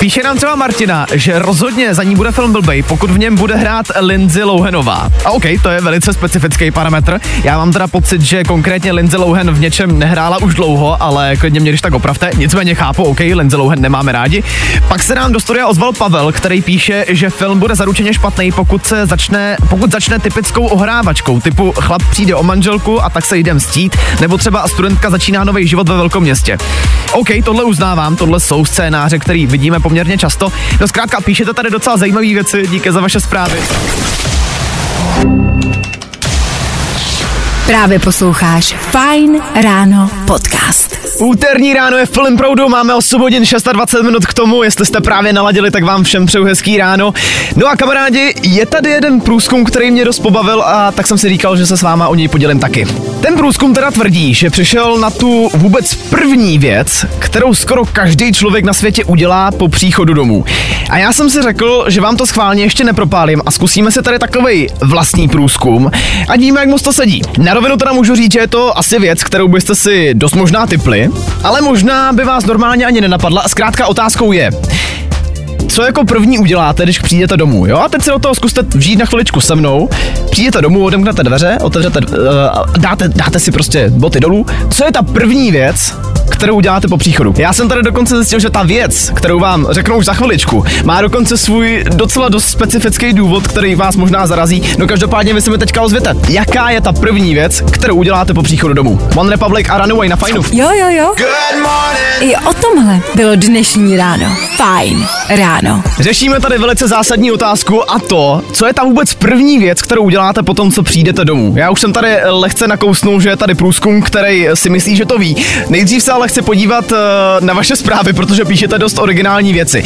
Píše 0.00 0.22
nám 0.22 0.36
třeba 0.36 0.54
Martina, 0.54 1.06
že 1.14 1.38
rozhodně 1.38 1.94
za 1.94 2.02
ní 2.02 2.16
bude 2.16 2.32
film 2.32 2.52
blbej, 2.52 2.82
pokud 2.82 3.10
v 3.10 3.18
něm 3.18 3.36
bude 3.36 3.56
hrát 3.56 3.86
Lindsay 4.00 4.42
Lohanová. 4.42 5.08
A 5.24 5.30
OK, 5.30 5.42
to 5.62 5.68
je 5.68 5.80
velice 5.80 6.12
specifický 6.12 6.70
parametr. 6.70 7.20
Já 7.44 7.58
mám 7.58 7.72
teda 7.72 7.86
pocit, 7.86 8.20
že 8.20 8.44
konkrétně 8.44 8.92
Lindsay 8.92 9.20
Lohan 9.20 9.50
v 9.50 9.60
něčem 9.60 9.98
nehrála 9.98 10.42
už 10.42 10.54
dlouho, 10.54 11.02
ale 11.02 11.36
klidně 11.36 11.60
mě 11.60 11.70
když 11.70 11.80
tak 11.80 11.94
opravte. 11.94 12.30
Nicméně 12.36 12.74
chápu, 12.74 13.02
OK, 13.02 13.20
Lindsay 13.20 13.60
Lohan 13.60 13.80
nemáme 13.80 14.12
rádi. 14.12 14.42
Pak 14.88 15.02
se 15.02 15.14
nám 15.14 15.32
do 15.32 15.40
studia 15.40 15.66
ozval 15.66 15.92
Pavel, 15.92 16.32
který 16.32 16.62
píše, 16.62 17.04
že 17.08 17.30
film 17.30 17.58
bude 17.58 17.74
zaručeně 17.74 18.14
špatný, 18.14 18.52
pokud 18.52 18.86
se 18.86 19.06
začne, 19.06 19.56
pokud 19.70 19.92
začne 19.92 20.18
typickou 20.18 20.66
ohrávačkou, 20.66 21.40
typu 21.40 21.72
chlap 21.72 22.02
přijde 22.10 22.34
o 22.34 22.42
manželku 22.42 23.04
a 23.04 23.10
tak 23.10 23.26
se 23.26 23.38
jdem 23.38 23.56
mstít, 23.56 23.96
nebo 24.20 24.38
třeba 24.38 24.68
studentka 24.68 25.10
začíná 25.10 25.44
nový 25.44 25.66
život 25.66 25.88
ve 25.88 25.96
velkom 25.96 26.22
městě. 26.22 26.58
OK, 27.12 27.28
tohle 27.44 27.64
uznávám, 27.64 28.16
tohle 28.16 28.40
jsou 28.40 28.64
scénáře, 28.64 29.18
který 29.18 29.46
vidíme 29.46 29.80
poměrně 29.88 30.18
často. 30.18 30.52
No 30.80 30.88
zkrátka, 30.88 31.20
píšete 31.20 31.54
tady 31.54 31.70
docela 31.70 31.96
zajímavé 31.96 32.26
věci, 32.26 32.66
díky 32.66 32.92
za 32.92 33.00
vaše 33.00 33.20
zprávy. 33.20 33.58
Právě 37.68 37.98
posloucháš 37.98 38.74
Fajn 38.78 39.40
ráno 39.62 40.10
podcast. 40.26 40.98
Úterní 41.20 41.74
ráno 41.74 41.96
je 41.96 42.06
v 42.06 42.10
plném 42.10 42.36
proudu, 42.36 42.68
máme 42.68 42.94
8 42.94 43.20
hodin 43.20 43.44
26 43.72 44.02
minut 44.02 44.26
k 44.26 44.34
tomu, 44.34 44.62
jestli 44.62 44.86
jste 44.86 45.00
právě 45.00 45.32
naladili, 45.32 45.70
tak 45.70 45.84
vám 45.84 46.04
všem 46.04 46.26
přeju 46.26 46.44
hezký 46.44 46.78
ráno. 46.78 47.14
No 47.56 47.66
a 47.66 47.76
kamarádi, 47.76 48.34
je 48.42 48.66
tady 48.66 48.90
jeden 48.90 49.20
průzkum, 49.20 49.64
který 49.64 49.90
mě 49.90 50.04
dost 50.04 50.18
pobavil 50.18 50.62
a 50.62 50.92
tak 50.92 51.06
jsem 51.06 51.18
si 51.18 51.28
říkal, 51.28 51.56
že 51.56 51.66
se 51.66 51.76
s 51.76 51.82
váma 51.82 52.08
o 52.08 52.14
něj 52.14 52.28
podělím 52.28 52.60
taky. 52.60 52.86
Ten 53.20 53.36
průzkum 53.36 53.74
teda 53.74 53.90
tvrdí, 53.90 54.34
že 54.34 54.50
přišel 54.50 54.98
na 54.98 55.10
tu 55.10 55.50
vůbec 55.54 55.94
první 55.94 56.58
věc, 56.58 57.06
kterou 57.18 57.54
skoro 57.54 57.84
každý 57.84 58.32
člověk 58.32 58.64
na 58.64 58.72
světě 58.72 59.04
udělá 59.04 59.50
po 59.50 59.68
příchodu 59.68 60.14
domů. 60.14 60.44
A 60.90 60.98
já 60.98 61.12
jsem 61.12 61.30
si 61.30 61.42
řekl, 61.42 61.84
že 61.88 62.00
vám 62.00 62.16
to 62.16 62.26
schválně 62.26 62.62
ještě 62.62 62.84
nepropálím 62.84 63.42
a 63.46 63.50
zkusíme 63.50 63.90
si 63.90 64.02
tady 64.02 64.18
takový 64.18 64.68
vlastní 64.80 65.28
průzkum 65.28 65.90
a 66.28 66.36
víme, 66.36 66.60
jak 66.60 66.68
moc 66.68 66.82
to 66.82 66.92
sedí. 66.92 67.22
Na 67.38 67.57
rovinu 67.58 67.76
teda 67.76 67.92
můžu 67.92 68.14
říct, 68.16 68.32
že 68.32 68.38
je 68.38 68.48
to 68.48 68.78
asi 68.78 68.98
věc, 68.98 69.24
kterou 69.24 69.48
byste 69.48 69.74
si 69.74 70.14
dost 70.14 70.34
možná 70.34 70.66
typli, 70.66 71.10
ale 71.44 71.60
možná 71.60 72.12
by 72.12 72.24
vás 72.24 72.46
normálně 72.46 72.86
ani 72.86 73.00
nenapadla. 73.00 73.48
Zkrátka 73.48 73.86
otázkou 73.86 74.32
je, 74.32 74.50
co 75.68 75.82
jako 75.82 76.04
první 76.04 76.38
uděláte, 76.38 76.82
když 76.82 76.98
přijdete 76.98 77.36
domů, 77.36 77.66
jo? 77.66 77.78
A 77.78 77.88
teď 77.88 78.02
si 78.02 78.10
do 78.10 78.18
toho 78.18 78.34
zkuste 78.34 78.62
vžít 78.62 78.98
na 78.98 79.06
chviličku 79.06 79.40
se 79.40 79.54
mnou. 79.54 79.88
Přijdete 80.30 80.60
domů, 80.62 80.84
odemknete 80.84 81.22
dveře, 81.22 81.58
otevřete, 81.62 82.00
uh, 82.00 82.16
dáte, 82.78 83.08
dáte 83.08 83.40
si 83.40 83.50
prostě 83.50 83.90
boty 83.90 84.20
dolů. 84.20 84.46
Co 84.70 84.84
je 84.84 84.92
ta 84.92 85.02
první 85.02 85.50
věc, 85.50 85.94
kterou 86.30 86.54
uděláte 86.54 86.88
po 86.88 86.96
příchodu? 86.96 87.34
Já 87.38 87.52
jsem 87.52 87.68
tady 87.68 87.82
dokonce 87.82 88.16
zjistil, 88.16 88.40
že 88.40 88.50
ta 88.50 88.62
věc, 88.62 89.12
kterou 89.14 89.38
vám 89.38 89.66
řeknu 89.70 89.96
už 89.96 90.04
za 90.04 90.14
chviličku, 90.14 90.64
má 90.84 91.02
dokonce 91.02 91.38
svůj 91.38 91.84
docela 91.94 92.28
dost 92.28 92.48
specifický 92.48 93.12
důvod, 93.12 93.46
který 93.48 93.74
vás 93.74 93.96
možná 93.96 94.26
zarazí. 94.26 94.62
No 94.78 94.86
každopádně 94.86 95.34
vy 95.34 95.40
se 95.40 95.50
mi 95.50 95.58
teďka 95.58 95.82
ozvěte, 95.82 96.14
jaká 96.28 96.70
je 96.70 96.80
ta 96.80 96.92
první 96.92 97.34
věc, 97.34 97.62
kterou 97.70 97.94
uděláte 97.94 98.34
po 98.34 98.42
příchodu 98.42 98.74
domů? 98.74 99.00
One 99.16 99.30
Republic 99.30 99.66
a 99.70 99.78
Runaway 99.78 100.08
na 100.08 100.16
fajnu. 100.16 100.42
Jo, 100.52 100.70
jo, 100.70 100.88
jo. 100.90 101.14
I 102.20 102.36
o 102.36 102.54
tomhle 102.54 103.00
bylo 103.14 103.30
dnešní 103.36 103.96
ráno. 103.96 104.26
Fajn 104.56 105.06
ráno. 105.28 105.57
Řešíme 106.00 106.40
tady 106.40 106.58
velice 106.58 106.88
zásadní 106.88 107.32
otázku 107.32 107.90
a 107.90 107.98
to, 107.98 108.42
co 108.52 108.66
je 108.66 108.74
ta 108.74 108.84
vůbec 108.84 109.14
první 109.14 109.58
věc, 109.58 109.82
kterou 109.82 110.02
uděláte 110.02 110.42
po 110.42 110.54
tom, 110.54 110.72
co 110.72 110.82
přijdete 110.82 111.24
domů. 111.24 111.54
Já 111.56 111.70
už 111.70 111.80
jsem 111.80 111.92
tady 111.92 112.16
lehce 112.24 112.68
nakousnul, 112.68 113.20
že 113.20 113.28
je 113.28 113.36
tady 113.36 113.54
průzkum, 113.54 114.02
který 114.02 114.48
si 114.54 114.70
myslí, 114.70 114.96
že 114.96 115.04
to 115.04 115.18
ví. 115.18 115.36
Nejdřív 115.68 116.02
se 116.02 116.12
ale 116.12 116.28
chci 116.28 116.42
podívat 116.42 116.92
eh, 116.92 116.96
na 117.40 117.54
vaše 117.54 117.76
zprávy, 117.76 118.12
protože 118.12 118.44
píšete 118.44 118.78
dost 118.78 118.98
originální 118.98 119.52
věci. 119.52 119.84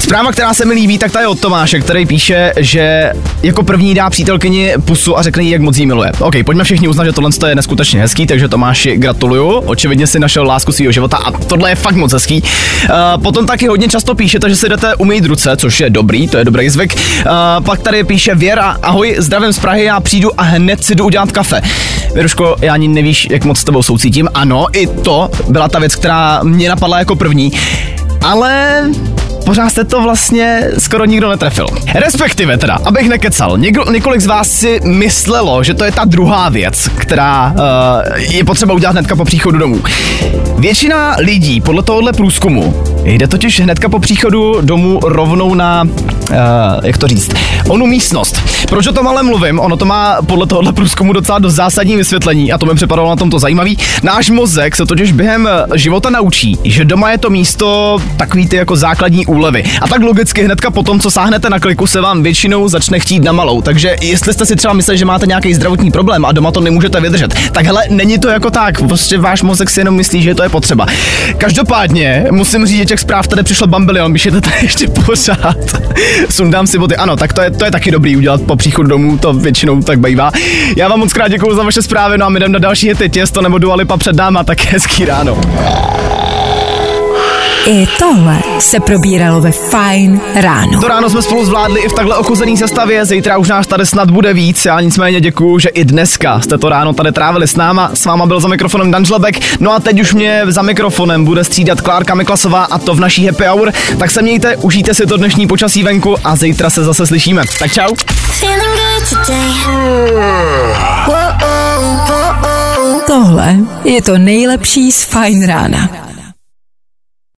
Zpráva, 0.00 0.32
která 0.32 0.54
se 0.54 0.64
mi 0.64 0.74
líbí, 0.74 0.98
tak 0.98 1.12
ta 1.12 1.20
je 1.20 1.26
od 1.26 1.40
Tomáše, 1.40 1.80
který 1.80 2.06
píše, 2.06 2.52
že 2.56 3.12
jako 3.42 3.62
první 3.62 3.94
dá 3.94 4.10
přítelkyni 4.10 4.74
pusu 4.84 5.18
a 5.18 5.22
řekne 5.22 5.42
jí, 5.42 5.50
jak 5.50 5.60
moc 5.60 5.78
jí 5.78 5.86
miluje. 5.86 6.12
OK, 6.20 6.34
pojďme 6.44 6.64
všichni 6.64 6.88
uznat, 6.88 7.04
že 7.04 7.12
tohle 7.12 7.30
je 7.46 7.54
neskutečně 7.54 8.00
hezký, 8.00 8.26
takže 8.26 8.48
Tomáši 8.48 8.96
gratuluju. 8.96 9.48
Očividně 9.48 10.06
si 10.06 10.18
našel 10.18 10.44
lásku 10.44 10.72
svého 10.72 10.92
života 10.92 11.16
a 11.16 11.30
tohle 11.30 11.70
je 11.70 11.74
fakt 11.74 11.94
moc 11.94 12.12
hezký. 12.12 12.42
Uh, 12.42 13.22
potom 13.22 13.46
taky 13.46 13.66
hodně 13.66 13.88
často 13.88 14.14
píšete, 14.14 14.50
že 14.50 14.56
si 14.56 14.68
jdete 14.68 14.87
umýt 14.96 15.24
ruce, 15.24 15.56
což 15.56 15.80
je 15.80 15.90
dobrý, 15.90 16.28
to 16.28 16.38
je 16.38 16.44
dobrý 16.44 16.68
zvyk. 16.68 16.94
Uh, 16.94 17.64
pak 17.64 17.80
tady 17.80 18.04
píše 18.04 18.34
Věra, 18.34 18.76
ahoj, 18.82 19.16
zdravím 19.18 19.52
z 19.52 19.58
Prahy, 19.58 19.84
já 19.84 20.00
přijdu 20.00 20.40
a 20.40 20.42
hned 20.42 20.84
si 20.84 20.94
jdu 20.94 21.04
udělat 21.04 21.32
kafe. 21.32 21.60
Věruško, 22.14 22.56
já 22.60 22.72
ani 22.72 22.88
nevíš, 22.88 23.28
jak 23.30 23.44
moc 23.44 23.58
s 23.58 23.64
tebou 23.64 23.82
soucítím. 23.82 24.28
Ano, 24.34 24.66
i 24.72 24.86
to 24.86 25.30
byla 25.48 25.68
ta 25.68 25.78
věc, 25.78 25.96
která 25.96 26.40
mě 26.42 26.68
napadla 26.68 26.98
jako 26.98 27.16
první. 27.16 27.52
Ale 28.24 28.82
pořád 29.48 29.70
jste 29.70 29.84
to 29.84 30.02
vlastně 30.02 30.70
skoro 30.78 31.04
nikdo 31.04 31.28
netrefil. 31.28 31.66
Respektive 31.94 32.58
teda, 32.58 32.78
abych 32.84 33.08
nekecal, 33.08 33.58
někdo, 33.58 33.84
několik 33.92 34.20
z 34.20 34.26
vás 34.26 34.50
si 34.50 34.80
myslelo, 34.84 35.64
že 35.64 35.74
to 35.74 35.84
je 35.84 35.92
ta 35.92 36.04
druhá 36.04 36.48
věc, 36.48 36.88
která 36.96 37.52
uh, 37.52 38.18
je 38.18 38.44
potřeba 38.44 38.74
udělat 38.74 38.92
hnedka 38.92 39.16
po 39.16 39.24
příchodu 39.24 39.58
domů. 39.58 39.82
Většina 40.58 41.16
lidí 41.18 41.60
podle 41.60 41.82
tohohle 41.82 42.12
průzkumu 42.12 42.84
jde 43.04 43.28
totiž 43.28 43.60
hnedka 43.60 43.88
po 43.88 43.98
příchodu 43.98 44.60
domů 44.60 45.00
rovnou 45.02 45.54
na, 45.54 45.84
uh, 46.30 46.36
jak 46.84 46.98
to 46.98 47.08
říct, 47.08 47.30
onu 47.68 47.86
místnost. 47.86 48.42
Proč 48.68 48.86
o 48.86 48.92
tom 48.92 49.08
ale 49.08 49.22
mluvím? 49.22 49.60
Ono 49.60 49.76
to 49.76 49.84
má 49.84 50.16
podle 50.26 50.46
tohohle 50.46 50.72
průzkumu 50.72 51.12
docela 51.12 51.38
dost 51.38 51.54
zásadní 51.54 51.96
vysvětlení 51.96 52.52
a 52.52 52.58
to 52.58 52.66
mi 52.66 52.74
připadalo 52.74 53.10
na 53.10 53.16
tomto 53.16 53.38
zajímavý. 53.38 53.78
Náš 54.02 54.30
mozek 54.30 54.76
se 54.76 54.86
totiž 54.86 55.12
během 55.12 55.48
života 55.74 56.10
naučí, 56.10 56.58
že 56.64 56.84
doma 56.84 57.10
je 57.10 57.18
to 57.18 57.30
místo 57.30 57.98
takový 58.16 58.48
ty 58.48 58.56
jako 58.56 58.76
základní 58.76 59.26
úlevy. 59.26 59.64
A 59.80 59.88
tak 59.88 60.02
logicky 60.02 60.44
hnedka 60.44 60.70
po 60.70 60.82
tom, 60.82 61.00
co 61.00 61.10
sáhnete 61.10 61.50
na 61.50 61.60
kliku, 61.60 61.86
se 61.86 62.00
vám 62.00 62.22
většinou 62.22 62.68
začne 62.68 63.00
chtít 63.00 63.24
na 63.24 63.32
malou. 63.32 63.62
Takže 63.62 63.96
jestli 64.00 64.32
jste 64.32 64.46
si 64.46 64.56
třeba 64.56 64.74
mysleli, 64.74 64.98
že 64.98 65.04
máte 65.04 65.26
nějaký 65.26 65.54
zdravotní 65.54 65.90
problém 65.90 66.24
a 66.24 66.32
doma 66.32 66.52
to 66.52 66.60
nemůžete 66.60 67.00
vydržet, 67.00 67.34
tak 67.52 67.66
hele, 67.66 67.84
není 67.90 68.18
to 68.18 68.28
jako 68.28 68.50
tak. 68.50 68.82
Prostě 68.82 69.18
váš 69.18 69.42
mozek 69.42 69.70
si 69.70 69.80
jenom 69.80 69.94
myslí, 69.94 70.22
že 70.22 70.34
to 70.34 70.42
je 70.42 70.48
potřeba. 70.48 70.86
Každopádně 71.38 72.26
musím 72.30 72.66
říct, 72.66 72.78
že 72.78 72.84
těch 72.84 73.00
zpráv 73.00 73.26
tady 73.26 73.42
přišlo 73.42 73.66
bambilion, 73.66 74.12
píšete 74.12 74.40
tady 74.40 74.56
ještě 74.62 74.88
pořád. 74.88 75.56
Sundám 76.30 76.66
si 76.66 76.78
boty. 76.78 76.96
Ano, 76.96 77.16
tak 77.16 77.32
to 77.32 77.40
je, 77.42 77.50
to 77.50 77.64
je 77.64 77.70
taky 77.70 77.90
dobrý 77.90 78.16
udělat 78.16 78.40
po 78.42 78.56
příchodu 78.56 78.88
domů, 78.88 79.18
to 79.18 79.32
většinou 79.32 79.82
tak 79.82 79.98
bývá. 79.98 80.30
Já 80.76 80.88
vám 80.88 80.98
moc 80.98 81.12
krát 81.12 81.28
děkuji 81.28 81.54
za 81.54 81.62
vaše 81.62 81.82
zprávy, 81.82 82.18
no 82.18 82.26
a 82.26 82.28
my 82.28 82.40
jdeme 82.40 82.52
na 82.52 82.58
další 82.58 82.88
hity, 82.88 83.08
těsto 83.08 83.42
nebo 83.42 83.58
dualipa 83.58 83.96
před 83.96 84.16
náma, 84.16 84.44
tak 84.44 84.60
hezký 84.60 85.04
ráno. 85.04 85.40
I 87.70 87.86
tohle 87.98 88.42
se 88.58 88.80
probíralo 88.80 89.40
ve 89.40 89.52
Fine 89.52 90.20
ráno. 90.34 90.80
To 90.80 90.88
ráno 90.88 91.10
jsme 91.10 91.22
spolu 91.22 91.44
zvládli 91.44 91.80
i 91.80 91.88
v 91.88 91.92
takhle 91.92 92.16
ochuzený 92.16 92.56
sestavě, 92.56 93.04
zítra 93.04 93.38
už 93.38 93.48
nás 93.48 93.66
tady 93.66 93.86
snad 93.86 94.10
bude 94.10 94.34
víc. 94.34 94.64
Já 94.64 94.80
nicméně 94.80 95.20
děkuju, 95.20 95.58
že 95.58 95.68
i 95.68 95.84
dneska 95.84 96.40
jste 96.40 96.58
to 96.58 96.68
ráno 96.68 96.92
tady 96.92 97.12
trávili 97.12 97.48
s 97.48 97.56
náma. 97.56 97.90
S 97.94 98.04
váma 98.04 98.26
byl 98.26 98.40
za 98.40 98.48
mikrofonem 98.48 98.90
Dan 98.90 99.04
Žlebek. 99.04 99.60
No 99.60 99.72
a 99.72 99.80
teď 99.80 100.00
už 100.00 100.14
mě 100.14 100.42
za 100.46 100.62
mikrofonem 100.62 101.24
bude 101.24 101.44
střídat 101.44 101.80
Klárka 101.80 102.14
Miklasová 102.14 102.64
a 102.64 102.78
to 102.78 102.94
v 102.94 103.00
naší 103.00 103.26
happy 103.26 103.44
hour. 103.44 103.72
Tak 103.98 104.10
se 104.10 104.22
mějte, 104.22 104.56
užijte 104.56 104.94
si 104.94 105.06
to 105.06 105.16
dnešní 105.16 105.46
počasí 105.46 105.82
venku 105.82 106.16
a 106.24 106.36
zítra 106.36 106.70
se 106.70 106.84
zase 106.84 107.06
slyšíme. 107.06 107.42
Tak 107.58 107.72
čau. 107.72 107.88
Oh, 111.08 111.14
oh. 111.42 113.00
Tohle 113.06 113.56
je 113.84 114.02
to 114.02 114.18
nejlepší 114.18 114.92
z 114.92 115.04
Fine 115.04 115.46
rána. 115.46 116.08